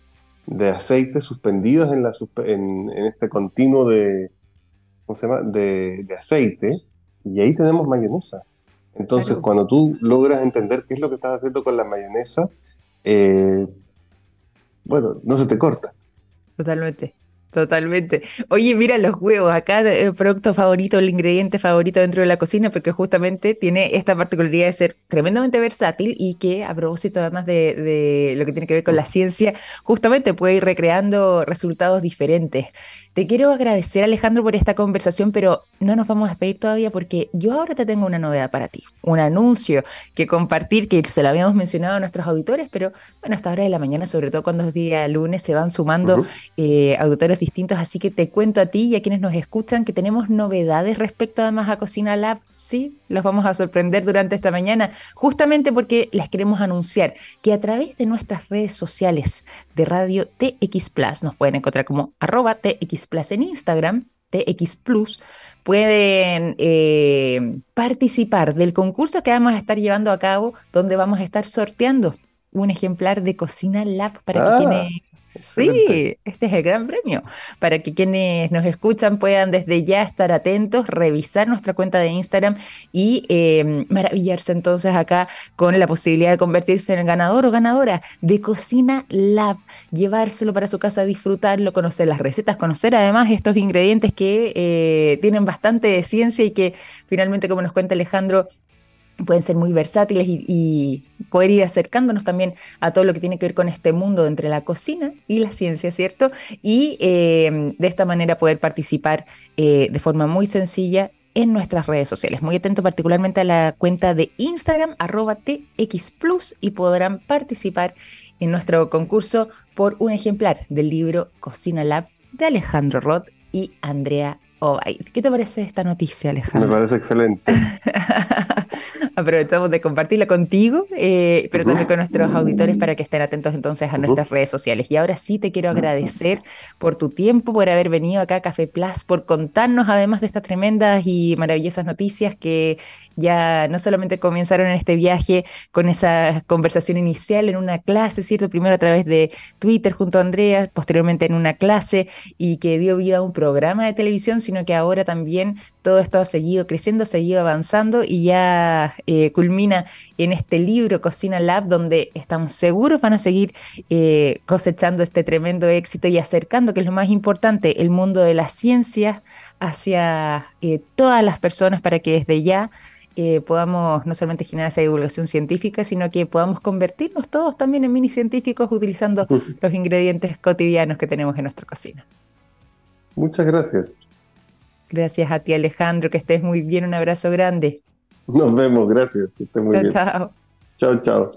aceite 0.71 1.19
suspendidos 1.19 1.91
en, 1.91 2.03
la, 2.03 2.13
en 2.45 2.89
este 2.89 3.27
continuo 3.27 3.85
de, 3.85 4.31
¿cómo 5.09 5.17
se 5.17 5.25
llama? 5.25 5.41
De, 5.41 6.05
aceite, 6.15 6.77
y 7.23 7.41
ahí 7.41 7.55
tenemos 7.55 7.87
mayonesa. 7.87 8.43
Entonces, 8.93 9.37
cuando 9.37 9.65
tú 9.65 9.97
logras 10.01 10.43
entender 10.43 10.85
qué 10.87 10.93
es 10.93 10.99
lo 10.99 11.09
que 11.09 11.15
estás 11.15 11.37
haciendo 11.37 11.63
con 11.63 11.75
la 11.75 11.83
mayonesa, 11.83 12.47
eh, 13.03 13.65
bueno, 14.83 15.15
no 15.23 15.35
se 15.35 15.47
te 15.47 15.57
corta. 15.57 15.93
Totalmente. 16.55 17.15
Totalmente. 17.51 18.21
Oye, 18.49 18.75
mira 18.75 18.99
los 18.99 19.15
huevos, 19.19 19.51
acá 19.51 19.79
el 19.79 20.13
producto 20.13 20.53
favorito, 20.53 20.99
el 20.99 21.09
ingrediente 21.09 21.57
favorito 21.57 21.99
dentro 21.99 22.21
de 22.21 22.27
la 22.27 22.37
cocina, 22.37 22.69
porque 22.69 22.91
justamente 22.91 23.55
tiene 23.55 23.95
esta 23.95 24.15
particularidad 24.15 24.67
de 24.67 24.73
ser 24.73 24.97
tremendamente 25.07 25.59
versátil 25.59 26.15
y 26.19 26.35
que 26.35 26.63
a 26.63 26.75
propósito 26.75 27.19
además 27.19 27.47
de, 27.47 27.73
de 27.73 28.35
lo 28.37 28.45
que 28.45 28.51
tiene 28.51 28.67
que 28.67 28.75
ver 28.75 28.83
con 28.83 28.95
la 28.95 29.05
ciencia, 29.05 29.55
justamente 29.83 30.35
puede 30.35 30.55
ir 30.55 30.63
recreando 30.63 31.43
resultados 31.43 32.03
diferentes. 32.03 32.67
Te 33.19 33.27
quiero 33.27 33.51
agradecer, 33.51 34.01
Alejandro, 34.05 34.43
por 34.43 34.55
esta 34.55 34.75
conversación, 34.75 35.33
pero 35.33 35.63
no 35.81 35.97
nos 35.97 36.07
vamos 36.07 36.29
a 36.29 36.31
despedir 36.31 36.57
todavía 36.57 36.89
porque 36.89 37.29
yo 37.33 37.51
ahora 37.51 37.75
te 37.75 37.85
tengo 37.85 38.05
una 38.05 38.17
novedad 38.17 38.49
para 38.49 38.69
ti, 38.69 38.85
un 39.01 39.19
anuncio 39.19 39.83
que 40.13 40.25
compartir, 40.25 40.87
que 40.87 41.05
se 41.05 41.21
lo 41.21 41.27
habíamos 41.27 41.53
mencionado 41.53 41.97
a 41.97 41.99
nuestros 41.99 42.25
auditores, 42.25 42.69
pero 42.71 42.93
bueno, 43.19 43.33
a 43.33 43.35
esta 43.35 43.51
hora 43.51 43.63
de 43.63 43.67
la 43.67 43.77
mañana, 43.77 44.05
sobre 44.05 44.31
todo 44.31 44.41
cuando 44.41 44.63
es 44.63 44.73
día 44.73 45.05
lunes, 45.09 45.41
se 45.41 45.53
van 45.53 45.69
sumando 45.69 46.25
eh, 46.55 46.95
auditores 46.97 47.39
distintos, 47.39 47.77
así 47.77 47.99
que 47.99 48.09
te 48.09 48.29
cuento 48.29 48.61
a 48.61 48.67
ti 48.67 48.83
y 48.83 48.95
a 48.95 49.01
quienes 49.01 49.19
nos 49.19 49.33
escuchan 49.33 49.83
que 49.83 49.91
tenemos 49.91 50.29
novedades 50.29 50.97
respecto 50.97 51.41
además 51.41 51.67
a 51.67 51.75
Cocina 51.75 52.15
Lab. 52.15 52.39
Sí, 52.55 52.97
los 53.09 53.23
vamos 53.23 53.45
a 53.45 53.53
sorprender 53.53 54.05
durante 54.05 54.35
esta 54.35 54.49
mañana, 54.49 54.91
justamente 55.13 55.73
porque 55.73 56.07
les 56.13 56.29
queremos 56.29 56.61
anunciar 56.61 57.15
que 57.41 57.51
a 57.51 57.59
través 57.59 57.97
de 57.97 58.05
nuestras 58.05 58.47
redes 58.47 58.73
sociales 58.75 59.43
de 59.75 59.83
Radio 59.83 60.25
TX 60.25 60.89
Plus, 60.89 61.21
nos 61.21 61.35
pueden 61.35 61.55
encontrar 61.55 61.83
como 61.83 62.13
arroba 62.19 62.55
TX 62.55 63.08
Plus 63.09 63.31
en 63.31 63.43
Instagram, 63.43 64.05
TX 64.29 64.75
Plus, 64.75 65.19
pueden 65.63 66.55
eh, 66.57 67.59
participar 67.73 68.55
del 68.55 68.73
concurso 68.73 69.23
que 69.23 69.31
vamos 69.31 69.53
a 69.53 69.57
estar 69.57 69.77
llevando 69.77 70.11
a 70.11 70.19
cabo, 70.19 70.53
donde 70.71 70.95
vamos 70.95 71.19
a 71.19 71.23
estar 71.23 71.45
sorteando 71.45 72.15
un 72.51 72.71
ejemplar 72.71 73.21
de 73.21 73.35
Cocina 73.35 73.85
Lab 73.85 74.23
para 74.23 74.59
que 74.59 74.65
ah. 74.65 74.87
Sí, 75.51 76.17
este 76.25 76.45
es 76.45 76.53
el 76.53 76.63
gran 76.63 76.87
premio. 76.87 77.23
Para 77.59 77.79
que 77.79 77.93
quienes 77.93 78.51
nos 78.51 78.65
escuchan 78.65 79.19
puedan 79.19 79.51
desde 79.51 79.83
ya 79.83 80.01
estar 80.01 80.31
atentos, 80.31 80.87
revisar 80.87 81.47
nuestra 81.47 81.73
cuenta 81.73 81.99
de 81.99 82.07
Instagram 82.07 82.57
y 82.91 83.25
eh, 83.29 83.85
maravillarse 83.89 84.51
entonces 84.51 84.95
acá 84.95 85.27
con 85.55 85.77
la 85.79 85.87
posibilidad 85.87 86.31
de 86.31 86.37
convertirse 86.37 86.93
en 86.93 86.99
el 86.99 87.05
ganador 87.05 87.45
o 87.45 87.51
ganadora 87.51 88.01
de 88.21 88.41
Cocina 88.41 89.05
Lab. 89.09 89.57
Llevárselo 89.91 90.53
para 90.53 90.67
su 90.67 90.79
casa, 90.79 91.05
disfrutarlo, 91.05 91.73
conocer 91.73 92.07
las 92.07 92.19
recetas, 92.19 92.57
conocer 92.57 92.95
además 92.95 93.29
estos 93.29 93.55
ingredientes 93.55 94.13
que 94.13 94.53
eh, 94.55 95.19
tienen 95.21 95.45
bastante 95.45 96.01
ciencia 96.03 96.43
y 96.43 96.51
que 96.51 96.73
finalmente, 97.07 97.47
como 97.47 97.61
nos 97.61 97.71
cuenta 97.71 97.93
Alejandro, 97.93 98.49
pueden 99.25 99.43
ser 99.43 99.55
muy 99.55 99.73
versátiles 99.73 100.25
y, 100.27 101.03
poder 101.29 101.51
ir 101.51 101.63
acercándonos 101.63 102.23
también 102.23 102.55
a 102.79 102.91
todo 102.91 103.03
lo 103.03 103.13
que 103.13 103.19
tiene 103.19 103.37
que 103.37 103.45
ver 103.45 103.53
con 103.53 103.69
este 103.69 103.93
mundo 103.93 104.25
entre 104.25 104.49
la 104.49 104.61
cocina 104.61 105.13
y 105.27 105.37
la 105.37 105.51
ciencia, 105.51 105.91
¿cierto? 105.91 106.31
Y 106.63 106.97
eh, 107.01 107.75
de 107.77 107.87
esta 107.87 108.05
manera 108.05 108.37
poder 108.37 108.59
participar 108.59 109.25
eh, 109.55 109.89
de 109.91 109.99
forma 109.99 110.25
muy 110.25 110.47
sencilla 110.47 111.11
en 111.35 111.53
nuestras 111.53 111.85
redes 111.85 112.09
sociales. 112.09 112.41
Muy 112.41 112.55
atento 112.55 112.81
particularmente 112.81 113.41
a 113.41 113.43
la 113.43 113.75
cuenta 113.77 114.13
de 114.13 114.31
Instagram, 114.37 114.95
arroba 114.97 115.35
TXplus, 115.35 116.55
y 116.59 116.71
podrán 116.71 117.19
participar 117.19 117.93
en 118.39 118.51
nuestro 118.51 118.89
concurso 118.89 119.49
por 119.75 119.95
un 119.99 120.11
ejemplar 120.11 120.65
del 120.69 120.89
libro 120.89 121.29
Cocina 121.39 121.83
Lab 121.83 122.07
de 122.31 122.45
Alejandro 122.45 122.99
Roth 122.99 123.27
y 123.51 123.73
Andrea 123.81 124.39
¿Qué 125.13 125.21
te 125.21 125.31
parece 125.31 125.61
esta 125.61 125.83
noticia, 125.83 126.31
Alejandro? 126.31 126.67
Me 126.67 126.75
parece 126.75 126.95
excelente. 126.95 127.53
Aprovechamos 129.15 129.69
de 129.69 129.81
compartirla 129.81 130.27
contigo, 130.27 130.85
eh, 130.95 131.49
pero 131.51 131.65
también 131.65 131.87
con 131.87 131.97
nuestros 131.97 132.33
auditores 132.33 132.77
para 132.77 132.95
que 132.95 133.03
estén 133.03 133.21
atentos 133.21 133.53
entonces 133.53 133.91
a 133.91 133.97
nuestras 133.97 134.29
redes 134.29 134.49
sociales. 134.49 134.87
Y 134.89 134.97
ahora 134.97 135.15
sí 135.17 135.39
te 135.39 135.51
quiero 135.51 135.69
agradecer 135.69 136.41
por 136.77 136.97
tu 136.97 137.09
tiempo, 137.09 137.53
por 137.53 137.69
haber 137.69 137.89
venido 137.89 138.21
acá 138.21 138.35
a 138.35 138.41
Café 138.41 138.67
Plus, 138.67 139.03
por 139.05 139.25
contarnos 139.25 139.87
además 139.89 140.21
de 140.21 140.27
estas 140.27 140.43
tremendas 140.43 141.03
y 141.05 141.35
maravillosas 141.37 141.85
noticias 141.85 142.35
que 142.35 142.77
ya 143.19 143.67
no 143.67 143.79
solamente 143.79 144.19
comenzaron 144.19 144.67
en 144.67 144.73
este 144.73 144.95
viaje 144.95 145.45
con 145.71 145.89
esa 145.89 146.43
conversación 146.47 146.97
inicial 146.97 147.49
en 147.49 147.57
una 147.57 147.79
clase, 147.79 148.23
¿cierto? 148.23 148.49
Primero 148.49 148.75
a 148.75 148.77
través 148.77 149.05
de 149.05 149.31
Twitter 149.59 149.93
junto 149.93 150.17
a 150.17 150.21
Andrea, 150.21 150.69
posteriormente 150.73 151.25
en 151.25 151.33
una 151.33 151.53
clase 151.53 152.07
y 152.37 152.57
que 152.57 152.79
dio 152.79 152.97
vida 152.97 153.17
a 153.17 153.21
un 153.21 153.33
programa 153.33 153.85
de 153.85 153.93
televisión, 153.93 154.41
sino 154.49 154.65
que 154.65 154.73
ahora 154.73 155.05
también 155.05 155.57
todo 155.83 155.99
esto 155.99 156.17
ha 156.17 156.25
seguido 156.25 156.65
creciendo, 156.65 157.03
ha 157.03 157.05
seguido 157.05 157.41
avanzando 157.41 158.03
y 158.03 158.23
ya 158.23 158.95
eh, 159.05 159.31
culmina 159.31 159.85
en 160.17 160.33
este 160.33 160.57
libro 160.57 161.01
Cocina 161.01 161.39
Lab, 161.39 161.67
donde 161.67 162.09
estamos 162.15 162.53
seguros 162.53 162.99
van 162.99 163.13
a 163.13 163.19
seguir 163.19 163.53
eh, 163.91 164.41
cosechando 164.47 165.03
este 165.03 165.23
tremendo 165.23 165.67
éxito 165.67 166.07
y 166.07 166.17
acercando, 166.17 166.73
que 166.73 166.79
es 166.79 166.87
lo 166.87 166.91
más 166.91 167.09
importante, 167.09 167.79
el 167.83 167.91
mundo 167.91 168.21
de 168.21 168.33
la 168.33 168.49
ciencia 168.49 169.21
hacia 169.59 170.47
eh, 170.61 170.81
todas 170.95 171.23
las 171.23 171.37
personas 171.37 171.79
para 171.79 171.99
que 171.99 172.13
desde 172.13 172.41
ya 172.41 172.71
podamos 173.45 174.05
no 174.05 174.15
solamente 174.15 174.45
generar 174.45 174.71
esa 174.71 174.79
divulgación 174.79 175.27
científica, 175.27 175.83
sino 175.83 176.09
que 176.09 176.25
podamos 176.25 176.61
convertirnos 176.61 177.27
todos 177.27 177.57
también 177.57 177.83
en 177.83 177.91
mini 177.91 178.07
científicos 178.07 178.69
utilizando 178.71 179.27
los 179.61 179.73
ingredientes 179.73 180.37
cotidianos 180.37 180.97
que 180.97 181.05
tenemos 181.05 181.35
en 181.35 181.43
nuestra 181.43 181.65
cocina. 181.65 182.05
Muchas 183.15 183.45
gracias. 183.45 184.08
Gracias 184.89 185.31
a 185.31 185.39
ti, 185.39 185.53
Alejandro, 185.53 186.09
que 186.09 186.17
estés 186.17 186.41
muy 186.41 186.61
bien. 186.61 186.85
Un 186.85 186.93
abrazo 186.93 187.29
grande. 187.31 187.81
Nos 188.27 188.55
vemos, 188.55 188.87
gracias. 188.87 189.29
Que 189.37 189.43
estés 189.43 189.63
muy 189.63 189.79
bien. 189.79 189.91
Chao. 189.91 190.31
Chao, 190.77 191.01
chao. 191.01 191.31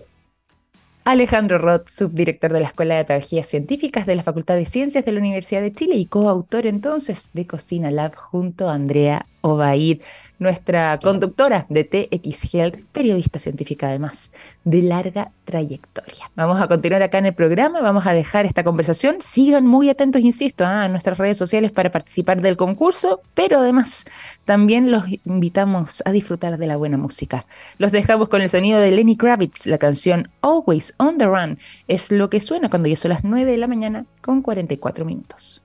Alejandro 1.05 1.59
Roth, 1.59 1.89
subdirector 1.89 2.53
de 2.53 2.61
la 2.61 2.69
Escuela 2.69 2.97
de 2.97 3.05
Pedagogías 3.05 3.49
Científicas 3.49 4.07
de 4.07 4.15
la 4.15 4.23
Facultad 4.23 4.55
de 4.55 4.67
Ciencias 4.67 5.05
de 5.05 5.11
la 5.11 5.19
Universidad 5.19 5.61
de 5.61 5.73
Chile 5.73 5.97
y 5.97 6.07
coautor 6.07 6.65
entonces 6.67 7.31
de 7.33 7.45
Cocina 7.45 7.91
Lab 7.91 8.15
junto 8.15 8.69
a 8.69 8.75
Andrea 8.75 9.27
Obaid 9.41 10.01
nuestra 10.43 10.99
conductora 10.99 11.67
de 11.69 11.85
TX 11.85 12.55
Health, 12.55 12.79
periodista 12.93 13.39
científica 13.39 13.89
además, 13.89 14.33
de 14.65 14.83
larga 14.83 15.31
trayectoria. 15.45 16.31
Vamos 16.35 16.61
a 16.61 16.69
continuar 16.69 17.03
acá 17.03 17.19
en 17.19 17.27
el 17.27 17.35
programa, 17.35 17.81
vamos 17.81 18.07
a 18.07 18.13
dejar 18.13 18.45
esta 18.47 18.65
conversación. 18.65 19.17
Sigan 19.21 19.67
muy 19.67 19.89
atentos, 19.89 20.21
insisto, 20.21 20.65
a 20.65 20.89
nuestras 20.89 21.19
redes 21.19 21.39
sociales 21.39 21.73
para 21.73 21.91
participar 21.91 22.41
del 22.41 22.57
concurso, 22.57 23.23
pero 23.35 23.59
además 23.59 24.05
también 24.45 24.91
los 24.91 25.05
invitamos 25.25 26.03
a 26.05 26.13
disfrutar 26.13 26.59
de 26.59 26.67
la 26.67 26.77
buena 26.77 26.97
música. 26.97 27.47
Los 27.79 27.93
dejamos 27.93 28.29
con 28.29 28.43
el 28.43 28.51
sonido 28.51 28.81
de 28.81 28.91
Lenny 28.91 29.17
Kravitz, 29.17 29.67
la 29.67 29.79
canción 29.79 30.31
Always 30.43 30.95
on 30.99 31.19
the 31.19 31.27
Run. 31.27 31.59
Es 31.89 32.11
lo 32.11 32.29
que 32.29 32.41
suena 32.41 32.69
cuando 32.69 32.89
ya 32.89 32.97
son 32.97 33.11
las 33.11 33.25
9 33.25 33.51
de 33.51 33.59
la 33.59 33.67
mañana 33.67 34.07
con 34.21 34.43
44 34.43 35.05
minutos. 35.05 35.63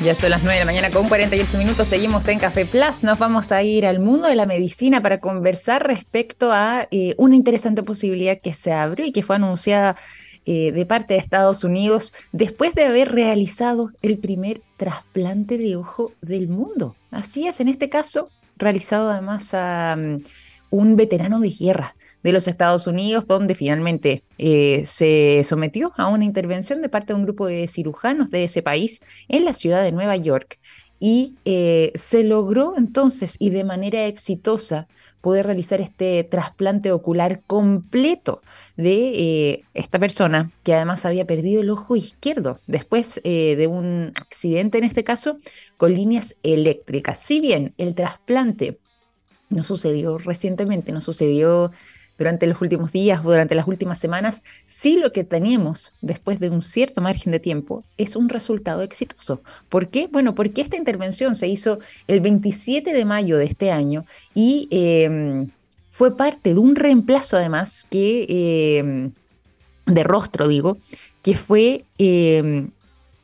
Ya 0.00 0.14
son 0.14 0.30
las 0.30 0.44
9 0.44 0.60
de 0.60 0.64
la 0.64 0.70
mañana 0.70 0.90
con 0.90 1.08
48 1.08 1.58
minutos, 1.58 1.88
seguimos 1.88 2.28
en 2.28 2.38
Café 2.38 2.64
Plus, 2.64 3.02
nos 3.02 3.18
vamos 3.18 3.50
a 3.50 3.64
ir 3.64 3.84
al 3.84 3.98
mundo 3.98 4.28
de 4.28 4.36
la 4.36 4.46
medicina 4.46 5.02
para 5.02 5.18
conversar 5.18 5.84
respecto 5.84 6.52
a 6.52 6.86
eh, 6.92 7.16
una 7.18 7.34
interesante 7.34 7.82
posibilidad 7.82 8.40
que 8.40 8.52
se 8.52 8.72
abrió 8.72 9.04
y 9.06 9.10
que 9.10 9.24
fue 9.24 9.34
anunciada 9.34 9.96
eh, 10.46 10.70
de 10.70 10.86
parte 10.86 11.14
de 11.14 11.20
Estados 11.20 11.64
Unidos 11.64 12.14
después 12.30 12.74
de 12.74 12.84
haber 12.84 13.10
realizado 13.10 13.90
el 14.00 14.18
primer 14.18 14.62
trasplante 14.76 15.58
de 15.58 15.74
ojo 15.74 16.12
del 16.22 16.48
mundo. 16.48 16.94
Así 17.10 17.48
es, 17.48 17.58
en 17.58 17.66
este 17.66 17.88
caso, 17.88 18.30
realizado 18.56 19.10
además 19.10 19.52
a 19.52 19.96
mm, 19.98 20.22
un 20.70 20.94
veterano 20.94 21.40
de 21.40 21.50
guerra 21.50 21.96
de 22.22 22.32
los 22.32 22.48
Estados 22.48 22.86
Unidos, 22.86 23.26
donde 23.26 23.54
finalmente 23.54 24.24
eh, 24.38 24.82
se 24.86 25.42
sometió 25.44 25.92
a 25.96 26.08
una 26.08 26.24
intervención 26.24 26.82
de 26.82 26.88
parte 26.88 27.12
de 27.12 27.18
un 27.18 27.24
grupo 27.24 27.46
de 27.46 27.66
cirujanos 27.66 28.30
de 28.30 28.44
ese 28.44 28.62
país 28.62 29.00
en 29.28 29.44
la 29.44 29.54
ciudad 29.54 29.82
de 29.82 29.92
Nueva 29.92 30.16
York. 30.16 30.58
Y 31.00 31.34
eh, 31.44 31.92
se 31.94 32.24
logró 32.24 32.74
entonces 32.76 33.36
y 33.38 33.50
de 33.50 33.62
manera 33.62 34.06
exitosa 34.06 34.88
poder 35.20 35.46
realizar 35.46 35.80
este 35.80 36.24
trasplante 36.24 36.90
ocular 36.90 37.42
completo 37.46 38.42
de 38.76 39.10
eh, 39.14 39.64
esta 39.74 40.00
persona 40.00 40.50
que 40.64 40.74
además 40.74 41.04
había 41.04 41.24
perdido 41.24 41.62
el 41.62 41.70
ojo 41.70 41.94
izquierdo 41.94 42.58
después 42.66 43.20
de 43.22 43.66
un 43.70 44.12
accidente 44.16 44.78
en 44.78 44.84
este 44.84 45.04
caso 45.04 45.38
con 45.76 45.94
líneas 45.94 46.34
eléctricas. 46.42 47.20
Si 47.20 47.38
bien 47.38 47.74
el 47.78 47.94
trasplante 47.94 48.78
no 49.50 49.62
sucedió 49.62 50.18
recientemente, 50.18 50.92
no 50.92 51.00
sucedió 51.00 51.70
durante 52.18 52.46
los 52.46 52.60
últimos 52.60 52.90
días 52.92 53.20
o 53.24 53.30
durante 53.30 53.54
las 53.54 53.68
últimas 53.68 53.98
semanas, 53.98 54.42
sí 54.66 54.96
lo 54.96 55.12
que 55.12 55.24
tenemos 55.24 55.94
después 56.02 56.40
de 56.40 56.50
un 56.50 56.62
cierto 56.62 57.00
margen 57.00 57.32
de 57.32 57.40
tiempo 57.40 57.84
es 57.96 58.16
un 58.16 58.28
resultado 58.28 58.82
exitoso. 58.82 59.40
¿Por 59.68 59.88
qué? 59.88 60.08
Bueno, 60.10 60.34
porque 60.34 60.60
esta 60.60 60.76
intervención 60.76 61.36
se 61.36 61.46
hizo 61.46 61.78
el 62.08 62.20
27 62.20 62.92
de 62.92 63.04
mayo 63.04 63.38
de 63.38 63.46
este 63.46 63.70
año 63.70 64.04
y 64.34 64.66
em, 64.70 65.50
fue 65.90 66.16
parte 66.16 66.54
de 66.54 66.60
un 66.60 66.74
reemplazo 66.74 67.36
además 67.36 67.86
que, 67.88 68.26
em, 68.80 69.12
de 69.86 70.04
rostro 70.04 70.48
digo, 70.48 70.78
que 71.22 71.34
fue 71.34 71.84
em, 71.98 72.70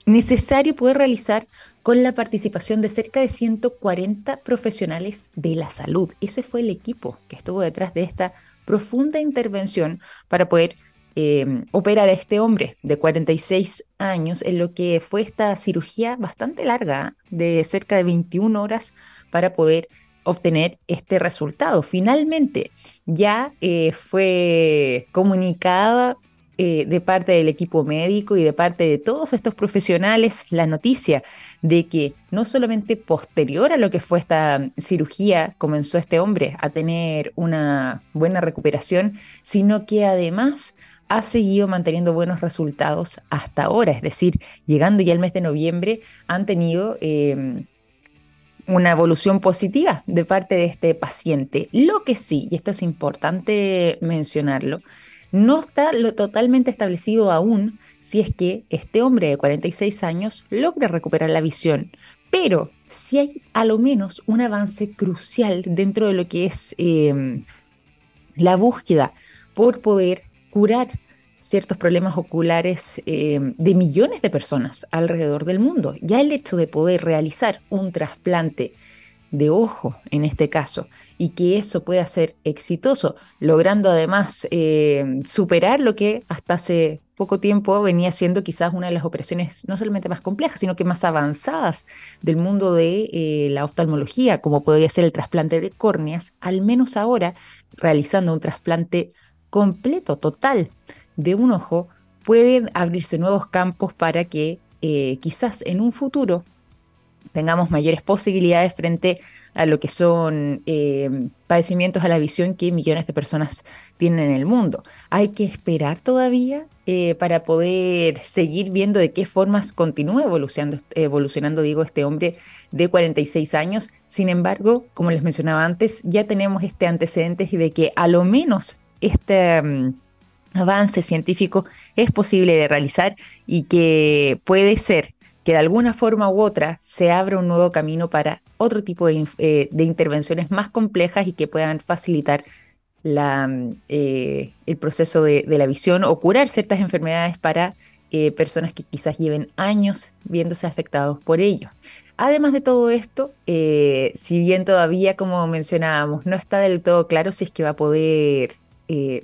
necesario 0.06 0.76
poder 0.76 0.98
realizar 0.98 1.46
con 1.82 2.02
la 2.02 2.14
participación 2.14 2.80
de 2.80 2.88
cerca 2.88 3.20
de 3.20 3.28
140 3.28 4.38
profesionales 4.38 5.30
de 5.34 5.54
la 5.54 5.68
salud. 5.68 6.10
Ese 6.20 6.42
fue 6.42 6.60
el 6.60 6.70
equipo 6.70 7.18
que 7.28 7.36
estuvo 7.36 7.60
detrás 7.60 7.92
de 7.92 8.04
esta 8.04 8.32
profunda 8.64 9.20
intervención 9.20 10.00
para 10.28 10.48
poder 10.48 10.76
em, 11.16 11.64
operar 11.70 12.08
a 12.08 12.12
este 12.12 12.40
hombre 12.40 12.76
de 12.82 12.98
46 12.98 13.84
años 13.98 14.42
en 14.42 14.58
lo 14.58 14.74
que 14.74 15.00
fue 15.00 15.22
esta 15.22 15.54
cirugía 15.56 16.16
bastante 16.16 16.64
larga, 16.64 17.14
de 17.30 17.62
cerca 17.64 17.96
de 17.96 18.04
21 18.04 18.60
horas, 18.60 18.94
para 19.30 19.52
poder 19.52 19.88
obtener 20.24 20.78
este 20.88 21.18
resultado. 21.18 21.82
Finalmente 21.82 22.72
ya 23.06 23.52
eh, 23.60 23.92
fue 23.92 25.06
comunicada 25.12 26.16
eh, 26.56 26.84
de 26.86 27.00
parte 27.00 27.32
del 27.32 27.48
equipo 27.48 27.84
médico 27.84 28.36
y 28.36 28.44
de 28.44 28.52
parte 28.52 28.84
de 28.84 28.98
todos 28.98 29.32
estos 29.32 29.54
profesionales 29.54 30.46
la 30.50 30.66
noticia 30.66 31.22
de 31.62 31.86
que 31.86 32.14
no 32.30 32.44
solamente 32.44 32.96
posterior 32.96 33.72
a 33.72 33.76
lo 33.76 33.90
que 33.90 34.00
fue 34.00 34.20
esta 34.20 34.70
cirugía 34.78 35.54
comenzó 35.58 35.98
este 35.98 36.20
hombre 36.20 36.56
a 36.60 36.70
tener 36.70 37.32
una 37.34 38.02
buena 38.12 38.40
recuperación, 38.40 39.18
sino 39.42 39.84
que 39.84 40.04
además 40.04 40.76
ha 41.08 41.22
seguido 41.22 41.66
manteniendo 41.68 42.12
buenos 42.12 42.40
resultados 42.40 43.20
hasta 43.30 43.64
ahora, 43.64 43.92
es 43.92 44.02
decir, 44.02 44.40
llegando 44.66 45.02
ya 45.02 45.12
el 45.12 45.18
mes 45.18 45.32
de 45.32 45.40
noviembre, 45.40 46.00
han 46.26 46.46
tenido... 46.46 46.96
Em, 47.00 47.66
una 48.66 48.90
evolución 48.90 49.40
positiva 49.40 50.04
de 50.06 50.24
parte 50.24 50.54
de 50.54 50.64
este 50.64 50.94
paciente. 50.94 51.68
Lo 51.72 52.02
que 52.04 52.16
sí, 52.16 52.48
y 52.50 52.56
esto 52.56 52.70
es 52.70 52.82
importante 52.82 53.98
mencionarlo, 54.00 54.80
no 55.34 55.58
está 55.58 55.92
lo 55.92 56.14
totalmente 56.14 56.70
establecido 56.70 57.32
aún 57.32 57.80
si 57.98 58.20
es 58.20 58.32
que 58.32 58.62
este 58.70 59.02
hombre 59.02 59.30
de 59.30 59.36
46 59.36 60.04
años 60.04 60.44
logra 60.48 60.86
recuperar 60.86 61.28
la 61.28 61.40
visión, 61.40 61.90
pero 62.30 62.70
si 62.88 63.18
hay 63.18 63.42
a 63.52 63.64
lo 63.64 63.78
menos 63.78 64.22
un 64.26 64.40
avance 64.40 64.92
crucial 64.92 65.62
dentro 65.66 66.06
de 66.06 66.12
lo 66.12 66.28
que 66.28 66.46
es 66.46 66.76
em, 66.78 67.46
la 68.36 68.54
búsqueda 68.54 69.12
por 69.54 69.80
poder 69.80 70.22
curar 70.50 71.00
ciertos 71.38 71.78
problemas 71.78 72.16
oculares 72.16 73.02
em, 73.04 73.54
de 73.58 73.74
millones 73.74 74.22
de 74.22 74.30
personas 74.30 74.86
alrededor 74.92 75.44
del 75.46 75.58
mundo. 75.58 75.96
Ya 76.00 76.20
el 76.20 76.30
hecho 76.30 76.56
de 76.56 76.68
poder 76.68 77.04
realizar 77.04 77.60
un 77.70 77.90
trasplante 77.90 78.74
de 79.30 79.50
ojo 79.50 79.96
en 80.10 80.24
este 80.24 80.48
caso 80.48 80.86
y 81.18 81.30
que 81.30 81.58
eso 81.58 81.84
pueda 81.84 82.06
ser 82.06 82.36
exitoso, 82.44 83.16
logrando 83.40 83.90
además 83.90 84.46
eh, 84.50 85.20
superar 85.24 85.80
lo 85.80 85.96
que 85.96 86.22
hasta 86.28 86.54
hace 86.54 87.00
poco 87.16 87.38
tiempo 87.40 87.80
venía 87.82 88.10
siendo 88.12 88.42
quizás 88.42 88.74
una 88.74 88.88
de 88.88 88.92
las 88.92 89.04
operaciones 89.04 89.66
no 89.68 89.76
solamente 89.76 90.08
más 90.08 90.20
complejas, 90.20 90.60
sino 90.60 90.76
que 90.76 90.84
más 90.84 91.04
avanzadas 91.04 91.86
del 92.22 92.36
mundo 92.36 92.72
de 92.74 93.08
eh, 93.12 93.48
la 93.50 93.64
oftalmología, 93.64 94.40
como 94.40 94.64
podría 94.64 94.88
ser 94.88 95.04
el 95.04 95.12
trasplante 95.12 95.60
de 95.60 95.70
córneas, 95.70 96.34
al 96.40 96.60
menos 96.60 96.96
ahora 96.96 97.34
realizando 97.76 98.32
un 98.32 98.40
trasplante 98.40 99.12
completo, 99.50 100.16
total 100.16 100.70
de 101.16 101.34
un 101.34 101.52
ojo, 101.52 101.88
pueden 102.24 102.70
abrirse 102.74 103.18
nuevos 103.18 103.46
campos 103.46 103.92
para 103.92 104.24
que 104.24 104.58
eh, 104.82 105.18
quizás 105.20 105.62
en 105.66 105.80
un 105.80 105.92
futuro 105.92 106.44
tengamos 107.32 107.70
mayores 107.70 108.02
posibilidades 108.02 108.74
frente 108.74 109.20
a 109.54 109.66
lo 109.66 109.78
que 109.78 109.88
son 109.88 110.62
eh, 110.66 111.28
padecimientos 111.46 112.02
a 112.02 112.08
la 112.08 112.18
visión 112.18 112.54
que 112.54 112.72
millones 112.72 113.06
de 113.06 113.12
personas 113.12 113.64
tienen 113.96 114.30
en 114.30 114.36
el 114.36 114.46
mundo. 114.46 114.82
Hay 115.10 115.28
que 115.28 115.44
esperar 115.44 116.00
todavía 116.00 116.66
eh, 116.86 117.14
para 117.14 117.44
poder 117.44 118.18
seguir 118.18 118.70
viendo 118.70 118.98
de 118.98 119.12
qué 119.12 119.26
formas 119.26 119.72
continúa 119.72 120.24
evolucionando, 120.24 120.82
evolucionando, 120.94 121.62
digo, 121.62 121.82
este 121.82 122.04
hombre 122.04 122.36
de 122.72 122.88
46 122.88 123.54
años. 123.54 123.90
Sin 124.08 124.28
embargo, 124.28 124.86
como 124.94 125.10
les 125.10 125.22
mencionaba 125.22 125.64
antes, 125.64 126.00
ya 126.02 126.24
tenemos 126.24 126.62
este 126.62 126.86
antecedente 126.86 127.46
de 127.46 127.70
que 127.70 127.92
a 127.96 128.08
lo 128.08 128.24
menos 128.24 128.78
este... 129.00 129.62
Mm, 129.62 129.94
avance 130.54 131.02
científico 131.02 131.64
es 131.96 132.12
posible 132.12 132.54
de 132.54 132.68
realizar 132.68 133.16
y 133.46 133.64
que 133.64 134.40
puede 134.44 134.76
ser 134.76 135.14
que 135.44 135.52
de 135.52 135.58
alguna 135.58 135.92
forma 135.92 136.28
u 136.30 136.40
otra 136.40 136.80
se 136.82 137.12
abra 137.12 137.38
un 137.38 137.46
nuevo 137.46 137.70
camino 137.70 138.08
para 138.08 138.40
otro 138.56 138.82
tipo 138.82 139.06
de, 139.06 139.26
eh, 139.38 139.68
intervenciones 139.78 140.50
más 140.50 140.70
complejas 140.70 141.26
y 141.26 141.32
que 141.32 141.46
puedan 141.46 141.80
facilitar 141.80 142.44
la, 143.02 143.48
eh, 143.88 144.52
el 144.66 144.76
proceso 144.78 145.22
de, 145.22 145.44
la 145.46 145.66
visión 145.66 146.02
o 146.04 146.18
curar 146.18 146.48
ciertas 146.48 146.80
enfermedades 146.80 147.36
para 147.36 147.74
eh, 148.10 148.32
personas 148.32 148.72
que 148.72 148.84
quizás 148.84 149.18
lleven 149.18 149.48
años 149.56 150.08
viéndose 150.24 150.66
afectados 150.66 151.18
por 151.18 151.40
ello. 151.40 151.68
Además 152.16 152.52
de 152.52 152.60
todo 152.60 152.90
esto, 152.90 153.32
si 153.44 154.38
bien 154.38 154.64
todavía, 154.64 155.16
como 155.16 155.44
mencionábamos, 155.48 156.24
no 156.24 156.36
está 156.36 156.60
del 156.60 156.80
todo 156.80 157.08
claro 157.08 157.32
si 157.32 157.42
es 157.44 157.50
que 157.50 157.64
va 157.64 157.70
a 157.70 157.76
poder 157.76 158.54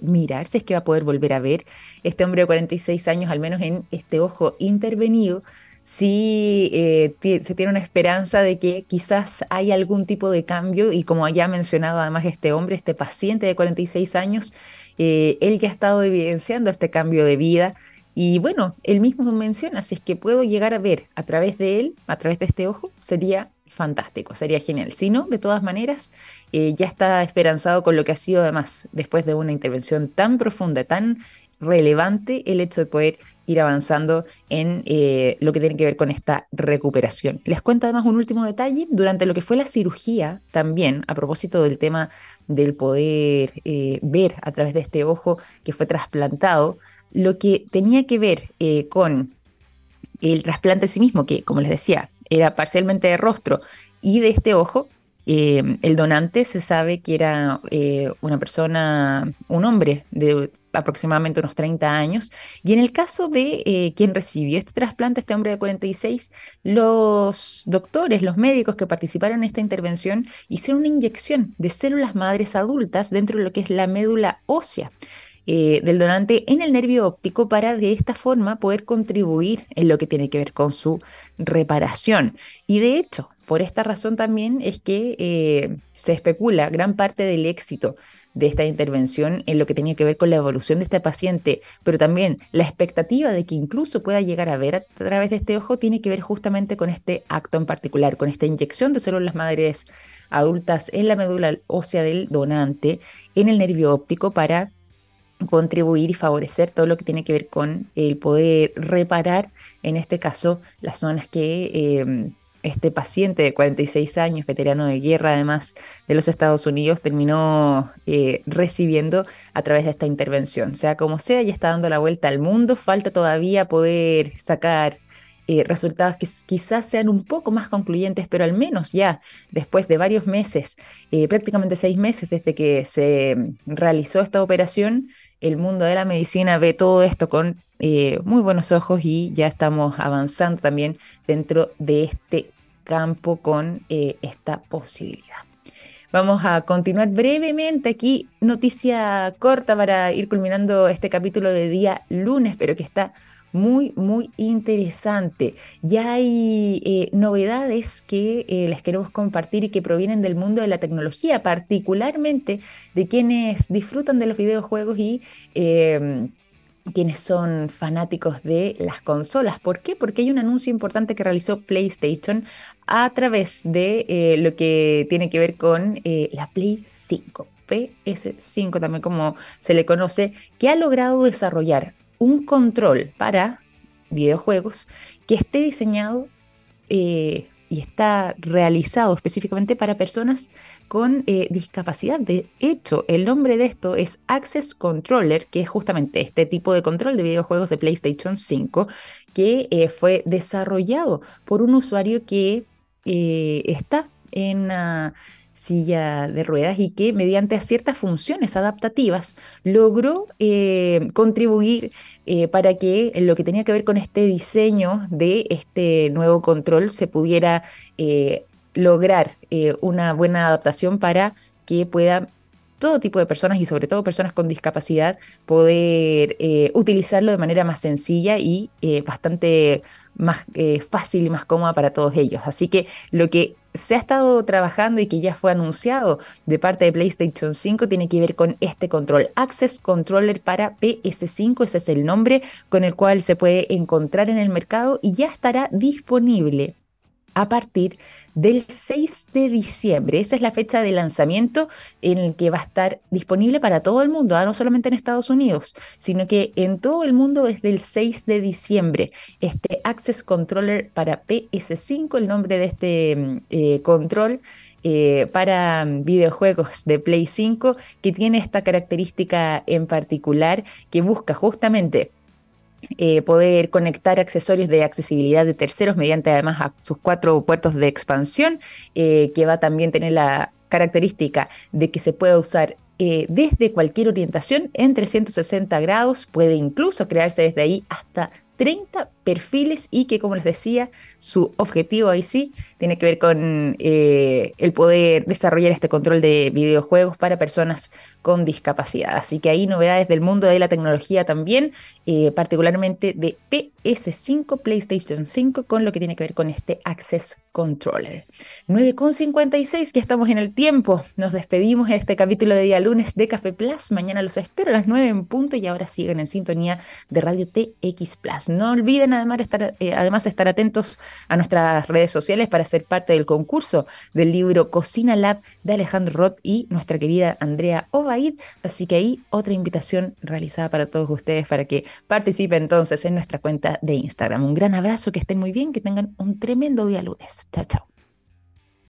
mirar, 0.01 0.49
si 0.49 0.59
es 0.59 0.65
que 0.65 0.75
va 0.75 0.81
a 0.81 0.85
poder 0.85 1.05
volver 1.05 1.33
a 1.33 1.39
ver, 1.39 1.65
este 2.03 2.25
hombre 2.25 2.43
de 2.43 2.47
46 2.47 3.07
años, 3.07 3.31
al 3.31 3.39
menos 3.39 3.63
en 3.63 3.85
este 3.93 4.19
ojo 4.19 4.57
intervenido, 4.59 5.45
sí 5.83 6.71
eh, 6.73 7.15
se 7.43 7.55
tiene 7.55 7.71
una 7.71 7.81
esperanza 7.81 8.43
de 8.43 8.59
que 8.59 8.85
quizás 8.87 9.45
hay 9.51 9.73
algún 9.73 10.07
tipo 10.07 10.31
de 10.31 10.45
cambio 10.45 10.93
y 10.93 11.05
como 11.05 11.29
ya 11.29 11.47
ha 11.47 11.49
mencionado 11.49 12.01
además 12.01 12.25
este 12.25 12.53
hombre, 12.53 12.77
este 12.77 12.95
paciente 12.95 13.47
de 13.47 13.55
46 13.55 14.17
años, 14.17 14.53
eh, 14.99 15.39
él 15.41 15.59
que 15.59 15.67
ha 15.67 15.71
estado 15.71 16.03
evidenciando 16.03 16.71
este 16.71 16.91
cambio 16.91 17.25
de 17.25 17.37
vida 17.37 17.75
y 18.15 18.39
bueno, 18.39 18.75
él 18.83 19.01
mismo 19.01 19.31
menciona, 19.33 19.83
si 19.83 19.95
es 19.95 20.01
que 20.01 20.17
puedo 20.17 20.43
llegar 20.43 20.75
a 20.75 20.79
ver 20.79 21.07
a 21.15 21.23
través 21.23 21.59
de 21.59 21.81
él, 21.81 21.95
a 22.07 22.17
través 22.17 22.39
de 22.39 22.47
este 22.47 22.67
ojo, 22.67 22.91
sería 23.01 23.51
fantástico, 23.69 24.35
sería 24.35 24.59
genial. 24.59 24.93
Si 24.93 25.11
no, 25.11 25.27
de 25.29 25.39
todas 25.39 25.63
maneras, 25.63 26.11
eh, 26.53 26.75
ya 26.77 26.87
está 26.87 27.23
esperanzado 27.23 27.83
con 27.83 27.97
lo 27.97 28.05
que 28.05 28.13
ha 28.13 28.17
sido 28.17 28.43
además, 28.43 28.89
después 28.93 29.25
de 29.25 29.35
una 29.35 29.53
intervención 29.53 30.09
tan 30.09 30.39
profunda, 30.39 30.85
tan 30.85 31.19
relevante, 31.61 32.43
el 32.51 32.61
hecho 32.61 32.81
de 32.81 32.87
poder 32.87 33.19
ir 33.51 33.61
avanzando 33.61 34.25
en 34.49 34.83
eh, 34.87 35.37
lo 35.41 35.53
que 35.53 35.59
tiene 35.59 35.77
que 35.77 35.85
ver 35.85 35.97
con 35.97 36.11
esta 36.11 36.47
recuperación. 36.53 37.41
Les 37.45 37.61
cuento 37.61 37.87
además 37.87 38.05
un 38.07 38.17
último 38.17 38.45
detalle, 38.45 38.87
durante 38.91 39.27
lo 39.27 39.35
que 39.35 39.43
fue 39.43 39.57
la 39.57 39.67
cirugía 39.67 40.41
también, 40.53 41.05
a 41.09 41.15
propósito 41.15 41.63
del 41.63 41.79
tema 41.79 42.11
del 42.47 42.75
poder 42.75 43.55
eh, 43.65 43.99
ver 44.03 44.37
a 44.43 44.53
través 44.53 44.73
de 44.73 44.81
este 44.81 45.03
ojo 45.03 45.39
que 45.65 45.73
fue 45.73 45.87
trasplantado, 45.87 46.79
lo 47.13 47.39
que 47.39 47.67
tenía 47.71 48.07
que 48.07 48.21
ver 48.21 48.51
eh, 48.61 48.89
con 48.89 49.35
el 50.21 50.45
trasplante 50.45 50.87
en 50.87 50.93
sí 50.93 51.01
mismo, 51.01 51.27
que 51.27 51.43
como 51.43 51.61
les 51.61 51.71
decía, 51.71 52.11
era 52.29 52.55
parcialmente 52.55 53.09
de 53.09 53.17
rostro 53.17 53.59
y 54.01 54.21
de 54.21 54.29
este 54.29 54.55
ojo, 54.55 54.89
Eh, 55.27 55.63
el 55.83 55.97
donante 55.97 56.45
se 56.45 56.61
sabe 56.61 57.01
que 57.01 57.15
era 57.15 57.61
eh, 57.71 58.11
una 58.21 58.39
persona, 58.39 59.33
un 59.49 59.65
hombre 59.65 60.05
de 60.11 60.51
aproximadamente 60.73 61.41
unos 61.41 61.55
30 61.55 61.91
años, 61.91 62.33
y 62.63 62.73
en 62.73 62.79
el 62.79 62.93
caso 62.93 63.29
de 63.29 63.63
eh, 63.67 63.93
quien 63.95 64.15
recibió 64.15 64.59
este 64.59 64.73
trasplante, 64.73 65.21
este 65.21 65.35
hombre 65.35 65.53
de 65.53 65.59
46, 65.59 66.31
los 66.63 67.65
doctores, 67.67 68.23
los 68.23 68.37
médicos 68.37 68.77
que 68.77 68.87
participaron 68.87 69.39
en 69.39 69.45
esta 69.45 69.61
intervención 69.61 70.27
hicieron 70.49 70.81
una 70.81 70.89
inyección 70.89 71.55
de 71.59 71.71
células 71.71 72.15
madres 72.15 72.57
adultas 72.57 73.11
dentro 73.11 73.39
de 73.39 73.45
lo 73.45 73.53
que 73.53 73.61
es 73.61 73.71
la 73.71 73.87
médula 73.87 74.43
ósea. 74.47 74.91
del 75.47 75.99
donante 75.99 76.45
en 76.53 76.63
el 76.63 76.73
nervio 76.73 77.07
óptico 77.07 77.49
para 77.49 77.77
de 77.77 77.93
esta 77.93 78.15
forma 78.15 78.61
poder 78.61 78.85
contribuir 78.85 79.67
en 79.75 79.89
lo 79.89 79.99
que 79.99 80.07
tiene 80.07 80.31
que 80.31 80.39
ver 80.39 80.53
con 80.53 80.73
su 80.73 81.01
reparación. 81.39 82.37
Y 82.69 82.79
de 82.79 82.99
hecho, 82.99 83.31
por 83.51 83.63
esta 83.63 83.83
razón 83.83 84.15
también 84.15 84.61
es 84.63 84.79
que 84.79 85.17
eh, 85.19 85.79
se 85.95 86.13
especula 86.13 86.71
gran 86.71 86.95
parte 86.95 87.25
del 87.25 87.47
éxito 87.47 87.97
de 88.33 88.47
esta 88.47 88.65
intervención 88.65 89.43
en 89.47 89.59
lo 89.59 89.67
que 89.67 89.75
tenía 89.75 89.97
que 89.97 90.05
ver 90.05 90.17
con 90.17 90.31
la 90.31 90.37
evolución 90.37 90.79
de 90.79 90.85
este 90.85 91.01
paciente, 91.01 91.61
pero 91.83 91.99
también 91.99 92.39
la 92.53 92.63
expectativa 92.63 93.33
de 93.33 93.45
que 93.45 93.57
incluso 93.57 94.05
pueda 94.05 94.21
llegar 94.21 94.51
a 94.51 94.57
ver 94.57 94.77
a 94.77 94.85
través 94.95 95.31
de 95.31 95.37
este 95.37 95.57
ojo 95.57 95.81
tiene 95.81 96.01
que 96.01 96.11
ver 96.11 96.21
justamente 96.21 96.77
con 96.77 96.91
este 96.91 97.25
acto 97.29 97.59
en 97.59 97.67
particular, 97.67 98.17
con 98.17 98.29
esta 98.29 98.47
inyección 98.47 98.93
de 98.93 99.01
células 99.01 99.35
madres 99.35 99.87
adultas 100.29 100.89
en 100.95 101.09
la 101.09 101.17
médula 101.17 101.59
ósea 101.67 102.05
del 102.05 102.29
donante, 102.29 103.01
en 103.35 103.49
el 103.49 103.59
nervio 103.59 103.93
óptico 103.93 104.31
para 104.31 104.71
contribuir 105.51 106.11
y 106.11 106.15
favorecer 106.15 106.71
todo 106.71 106.87
lo 106.87 106.97
que 106.97 107.05
tiene 107.05 107.25
que 107.25 107.33
ver 107.33 107.49
con 107.49 107.91
el 107.97 108.17
poder 108.17 108.75
reparar, 108.77 109.51
en 109.83 109.97
este 109.97 110.21
caso, 110.21 110.61
las 110.81 110.99
zonas 111.01 111.27
que 111.27 111.71
eh, 111.75 112.31
este 112.63 112.91
paciente 112.91 113.43
de 113.43 113.55
46 113.55 114.19
años, 114.19 114.47
veterano 114.47 114.87
de 114.87 115.01
guerra 115.01 115.35
además 115.35 115.75
de 116.09 116.15
los 116.15 116.29
Estados 116.29 116.67
Unidos, 116.67 117.01
terminó 117.01 117.93
eh, 118.07 118.43
recibiendo 118.47 119.25
a 119.55 119.63
través 119.63 119.85
de 119.85 119.91
esta 119.91 120.07
intervención. 120.07 120.75
Sea 120.75 120.97
como 120.97 121.19
sea, 121.19 121.43
ya 121.43 121.53
está 121.53 121.71
dando 121.71 121.89
la 121.89 121.99
vuelta 121.99 122.29
al 122.29 122.39
mundo, 122.39 122.77
falta 122.77 123.11
todavía 123.11 123.69
poder 123.69 124.33
sacar 124.39 124.99
eh, 125.53 125.65
resultados 125.65 126.17
que 126.17 126.29
quizás 126.47 126.87
sean 126.87 127.09
un 127.09 127.25
poco 127.25 127.51
más 127.51 127.67
concluyentes, 127.69 128.29
pero 128.29 128.45
al 128.45 128.53
menos 128.53 128.93
ya 128.93 129.21
después 129.51 129.89
de 129.89 129.99
varios 129.99 130.25
meses, 130.27 130.77
eh, 131.11 131.27
prácticamente 131.27 131.75
seis 131.75 131.97
meses 131.97 132.31
desde 132.31 132.55
que 132.55 132.85
se 132.85 133.37
realizó 133.67 134.21
esta 134.21 134.45
operación, 134.45 135.09
el 135.41 135.57
mundo 135.57 135.85
de 135.85 135.95
la 135.95 136.05
medicina 136.05 136.59
ve 136.59 136.75
todo 136.75 137.03
esto 137.03 137.29
con 137.29 137.63
eh, 137.79 138.21
muy 138.25 138.43
buenos 138.43 138.73
ojos 138.73 139.01
y 139.05 139.33
ya 139.33 139.47
estamos 139.47 139.99
avanzando 139.99 140.61
también 140.61 140.99
dentro 141.27 141.71
de 141.79 142.05
este 142.05 142.51
campo 142.85 143.37
con 143.37 143.83
eh, 143.89 144.17
esta 144.21 144.61
posibilidad. 144.63 145.37
Vamos 146.13 146.45
a 146.45 146.63
continuar 146.63 147.09
brevemente 147.09 147.89
aquí, 147.89 148.29
noticia 148.41 149.33
corta 149.39 149.77
para 149.77 150.13
ir 150.13 150.29
culminando 150.29 150.89
este 150.89 151.09
capítulo 151.09 151.51
de 151.51 151.69
día 151.69 152.03
lunes, 152.09 152.57
pero 152.59 152.75
que 152.75 152.83
está 152.83 153.13
muy, 153.53 153.93
muy 153.97 154.31
interesante. 154.37 155.55
Ya 155.83 156.15
hay 156.15 156.83
eh, 156.85 157.09
novedades 157.13 158.03
que 158.03 158.47
eh, 158.49 158.69
les 158.69 158.83
queremos 158.83 159.11
compartir 159.11 159.65
y 159.65 159.69
que 159.71 159.83
provienen 159.83 160.23
del 160.23 160.35
mundo 160.35 160.63
de 160.63 160.69
la 160.69 160.79
tecnología, 160.79 161.43
particularmente 161.43 162.61
de 162.95 163.09
quienes 163.09 163.69
disfrutan 163.69 164.19
de 164.19 164.27
los 164.27 164.37
videojuegos 164.37 164.99
y... 164.99 165.23
Em, 165.55 166.31
quienes 166.95 167.19
son 167.19 167.69
fanáticos 167.69 168.43
de 168.43 168.75
las 168.81 169.03
consolas. 169.03 169.61
¿Por 169.61 169.81
qué? 169.81 169.95
Porque 169.95 170.23
hay 170.23 170.31
un 170.31 170.39
anuncio 170.39 170.71
importante 170.71 171.15
que 171.15 171.23
realizó 171.23 171.61
PlayStation 171.61 172.47
a 172.87 173.11
través 173.11 173.61
de 173.65 174.07
eh, 174.09 174.37
lo 174.39 174.57
que 174.57 175.07
tiene 175.11 175.29
que 175.29 175.39
ver 175.39 175.57
con 175.57 176.01
la 176.33 176.51
Play 176.51 176.83
5. 176.87 177.47
PS5 177.69 178.81
también 178.81 179.03
como 179.03 179.37
se 179.61 179.75
le 179.75 179.85
conoce, 179.85 180.33
que 180.59 180.71
ha 180.71 180.75
logrado 180.75 181.23
desarrollar 181.23 181.95
un 182.21 182.45
control 182.45 183.13
para 183.19 183.61
videojuegos 184.11 184.87
que 185.27 185.35
esté 185.35 185.63
diseñado 185.63 186.29
eh, 186.89 187.49
y 187.69 187.81
está 187.81 188.35
realizado 188.39 189.15
específicamente 189.15 189.75
para 189.75 189.97
personas 189.97 190.51
con 190.89 191.25
eh, 191.27 191.47
discapacidad. 191.51 192.21
De 192.21 192.49
hecho, 192.59 193.05
el 193.09 193.25
nombre 193.25 193.57
de 193.57 193.65
esto 193.67 193.97
es 193.97 194.21
Access 194.27 194.75
Controller, 194.75 195.47
que 195.47 195.61
es 195.61 195.69
justamente 195.69 196.21
este 196.21 196.47
tipo 196.47 196.73
de 196.73 196.83
control 196.83 197.17
de 197.17 197.23
videojuegos 197.23 197.71
de 197.71 197.79
PlayStation 197.79 198.37
5, 198.37 198.89
que 199.33 199.69
eh, 199.71 199.89
fue 199.89 200.23
desarrollado 200.27 201.23
por 201.45 201.63
un 201.63 201.75
usuario 201.75 202.25
que 202.25 202.65
está 203.05 204.09
en 204.31 204.59
una 204.65 205.15
silla 205.61 206.27
de 206.27 206.43
ruedas 206.43 206.79
y 206.79 206.89
que 206.89 207.13
mediante 207.13 207.61
ciertas 207.61 207.99
funciones 207.99 208.57
adaptativas 208.57 209.37
logró 209.63 210.27
eh, 210.39 211.09
contribuir 211.13 211.93
eh, 212.25 212.49
para 212.49 212.75
que 212.75 213.13
lo 213.17 213.37
que 213.37 213.45
tenía 213.45 213.63
que 213.63 213.73
ver 213.73 213.85
con 213.85 213.99
este 213.99 214.25
diseño 214.25 215.07
de 215.11 215.45
este 215.51 216.09
nuevo 216.15 216.41
control 216.41 216.89
se 216.89 217.09
pudiera 217.09 217.63
eh, 217.99 218.45
lograr 218.73 219.37
una 219.81 220.15
buena 220.15 220.47
adaptación 220.47 220.99
para 220.99 221.35
que 221.67 221.85
pueda 221.85 222.29
todo 222.79 223.01
tipo 223.01 223.19
de 223.19 223.27
personas 223.27 223.61
y 223.61 223.67
sobre 223.67 223.89
todo 223.89 224.05
personas 224.05 224.33
con 224.33 224.49
discapacidad 224.49 225.19
poder 225.45 226.37
utilizarlo 226.73 227.33
de 227.33 227.39
manera 227.39 227.65
más 227.65 227.81
sencilla 227.81 228.39
y 228.39 228.71
bastante 229.05 229.83
más 230.21 230.45
fácil 230.89 231.27
y 231.27 231.31
más 231.31 231.45
cómoda 231.45 231.73
para 231.73 231.91
todos 231.91 232.17
ellos. 232.17 232.43
Así 232.45 232.69
que 232.69 232.87
lo 233.11 233.29
que 233.31 233.57
se 233.75 233.95
ha 233.95 233.99
estado 233.99 234.45
trabajando 234.45 235.01
y 235.01 235.07
que 235.07 235.21
ya 235.21 235.35
fue 235.35 235.53
anunciado 235.53 236.19
de 236.47 236.59
parte 236.59 236.85
de 236.85 236.93
PlayStation 236.93 237.55
5 237.55 237.89
tiene 237.89 238.09
que 238.09 238.21
ver 238.21 238.35
con 238.35 238.57
este 238.61 238.89
control. 238.89 239.29
Access 239.37 239.81
Controller 239.81 240.41
para 240.41 240.77
PS5, 240.77 241.65
ese 241.65 241.79
es 241.79 241.89
el 241.89 242.05
nombre 242.05 242.43
con 242.69 242.85
el 242.85 242.95
cual 242.95 243.23
se 243.23 243.37
puede 243.37 243.73
encontrar 243.73 244.29
en 244.29 244.39
el 244.39 244.49
mercado 244.49 244.99
y 245.03 245.13
ya 245.13 245.27
estará 245.27 245.69
disponible 245.73 246.75
a 247.35 247.49
partir 247.49 247.99
del 248.35 248.65
6 248.67 249.27
de 249.33 249.49
diciembre. 249.49 250.21
Esa 250.21 250.37
es 250.37 250.43
la 250.43 250.53
fecha 250.53 250.83
de 250.83 250.93
lanzamiento 250.93 251.69
en 252.03 252.19
el 252.19 252.35
que 252.35 252.51
va 252.51 252.59
a 252.59 252.65
estar 252.65 253.01
disponible 253.11 253.61
para 253.61 253.81
todo 253.81 254.03
el 254.03 254.09
mundo, 254.09 254.37
¿ah? 254.37 254.45
no 254.45 254.55
solamente 254.55 254.89
en 254.89 254.95
Estados 254.95 255.31
Unidos, 255.31 255.75
sino 255.97 256.27
que 256.27 256.53
en 256.57 256.79
todo 256.79 257.05
el 257.05 257.13
mundo 257.13 257.45
desde 257.45 257.71
el 257.71 257.81
6 257.81 258.27
de 258.27 258.41
diciembre. 258.41 259.13
Este 259.41 259.81
Access 259.85 260.23
Controller 260.23 260.91
para 260.91 261.23
PS5, 261.25 262.19
el 262.19 262.29
nombre 262.29 262.59
de 262.59 262.65
este 262.65 263.17
mm, 263.17 263.37
eh, 263.51 263.83
control. 263.83 264.41
Eh, 264.83 265.29
para 265.31 265.85
videojuegos 265.85 266.87
de 266.87 266.99
Play 266.99 267.27
5 267.27 267.77
que 268.01 268.13
tiene 268.13 268.39
esta 268.39 268.63
característica 268.63 269.63
en 269.67 269.87
particular 269.87 270.65
que 270.89 271.03
busca 271.03 271.35
justamente 271.35 272.11
eh, 272.99 273.23
poder 273.23 273.71
conectar 273.71 274.21
accesorios 274.21 274.69
de 274.69 274.85
accesibilidad 274.85 275.45
de 275.45 275.55
terceros 275.55 275.97
mediante 275.97 276.31
además 276.31 276.61
a 276.61 276.73
sus 276.83 276.99
cuatro 276.99 277.43
puertos 277.43 277.75
de 277.75 277.87
expansión, 277.87 278.61
eh, 278.95 279.33
que 279.35 279.47
va 279.47 279.55
a 279.55 279.61
también 279.61 279.93
tener 279.93 280.13
la 280.13 280.53
característica 280.69 281.49
de 281.73 281.91
que 281.91 281.99
se 281.99 282.13
pueda 282.13 282.39
usar 282.39 282.77
eh, 282.99 283.27
desde 283.29 283.73
cualquier 283.73 284.09
orientación 284.09 284.71
en 284.75 284.95
360 284.95 285.81
grados, 285.81 286.27
puede 286.27 286.55
incluso 286.55 287.09
crearse 287.09 287.43
desde 287.43 287.63
ahí 287.63 287.85
hasta 287.89 288.31
30 288.57 289.09
perfiles 289.25 289.89
y 289.91 290.05
que, 290.05 290.19
como 290.19 290.35
les 290.35 290.45
decía, 290.45 290.91
su 291.17 291.55
objetivo 291.57 292.11
ahí 292.11 292.21
sí 292.21 292.53
tiene 292.81 292.97
que 292.97 293.05
ver 293.05 293.19
con 293.19 293.77
eh, 293.79 294.55
el 294.57 294.73
poder 294.73 295.27
desarrollar 295.27 295.71
este 295.71 295.91
control 295.91 296.23
de 296.23 296.51
videojuegos 296.53 297.19
para 297.19 297.39
personas 297.39 297.91
con 298.23 298.47
discapacidad. 298.47 299.17
Así 299.17 299.39
que 299.39 299.51
hay 299.51 299.67
novedades 299.67 300.09
del 300.09 300.23
mundo 300.23 300.47
de 300.47 300.59
la 300.59 300.69
tecnología 300.69 301.25
también, 301.25 301.73
eh, 302.07 302.33
particularmente 302.33 303.13
de 303.15 303.37
PS5, 303.51 304.63
PlayStation 304.63 305.27
5, 305.27 305.65
con 305.65 305.85
lo 305.85 305.93
que 305.93 305.99
tiene 305.99 306.17
que 306.17 306.25
ver 306.25 306.33
con 306.33 306.49
este 306.49 306.81
Access 306.85 307.37
Controller. 307.53 308.25
9.56, 308.69 309.93
ya 309.93 310.01
estamos 310.01 310.31
en 310.31 310.39
el 310.39 310.55
tiempo. 310.55 311.03
Nos 311.17 311.33
despedimos 311.33 311.89
en 311.91 311.97
este 311.97 312.17
capítulo 312.17 312.55
de 312.55 312.63
día 312.63 312.81
lunes 312.81 313.15
de 313.15 313.29
Café 313.29 313.53
Plus. 313.53 313.91
Mañana 313.91 314.23
los 314.23 314.39
espero 314.39 314.71
a 314.71 314.73
las 314.73 314.87
9 314.87 315.07
en 315.09 315.27
punto 315.27 315.57
y 315.57 315.67
ahora 315.67 315.87
siguen 315.87 316.19
en 316.21 316.29
sintonía 316.29 316.81
de 317.11 317.21
Radio 317.21 317.47
TX 317.47 318.17
Plus. 318.17 318.49
No 318.49 318.71
olviden 318.71 319.13
además 319.13 319.41
estar, 319.41 319.75
eh, 319.81 319.93
además 319.93 320.27
estar 320.27 320.49
atentos 320.49 320.99
a 321.29 321.37
nuestras 321.37 321.87
redes 321.89 322.11
sociales 322.11 322.49
para 322.49 322.65
ser 322.71 322.85
parte 322.85 323.13
del 323.13 323.27
concurso 323.27 323.87
del 324.15 324.33
libro 324.33 324.71
Cocina 324.71 325.17
Lab 325.17 325.43
de 325.65 325.75
Alejandro 325.75 326.15
Roth 326.15 326.39
y 326.43 326.67
nuestra 326.71 326.99
querida 326.99 327.37
Andrea 327.41 327.89
Obaid. 327.91 328.39
Así 328.63 328.87
que 328.87 328.97
ahí 328.97 329.21
otra 329.31 329.53
invitación 329.53 330.15
realizada 330.23 330.71
para 330.71 330.87
todos 330.87 331.11
ustedes 331.11 331.47
para 331.47 331.65
que 331.65 331.85
participen 332.07 332.63
entonces 332.63 333.05
en 333.05 333.15
nuestra 333.15 333.39
cuenta 333.39 333.79
de 333.83 333.95
Instagram. 333.95 334.45
Un 334.45 334.55
gran 334.55 334.75
abrazo, 334.75 335.13
que 335.13 335.21
estén 335.21 335.39
muy 335.39 335.53
bien, 335.53 335.73
que 335.73 335.81
tengan 335.81 336.15
un 336.19 336.39
tremendo 336.39 336.87
día 336.87 337.03
lunes. 337.03 337.49
Chao, 337.53 337.65
chao. 337.65 337.90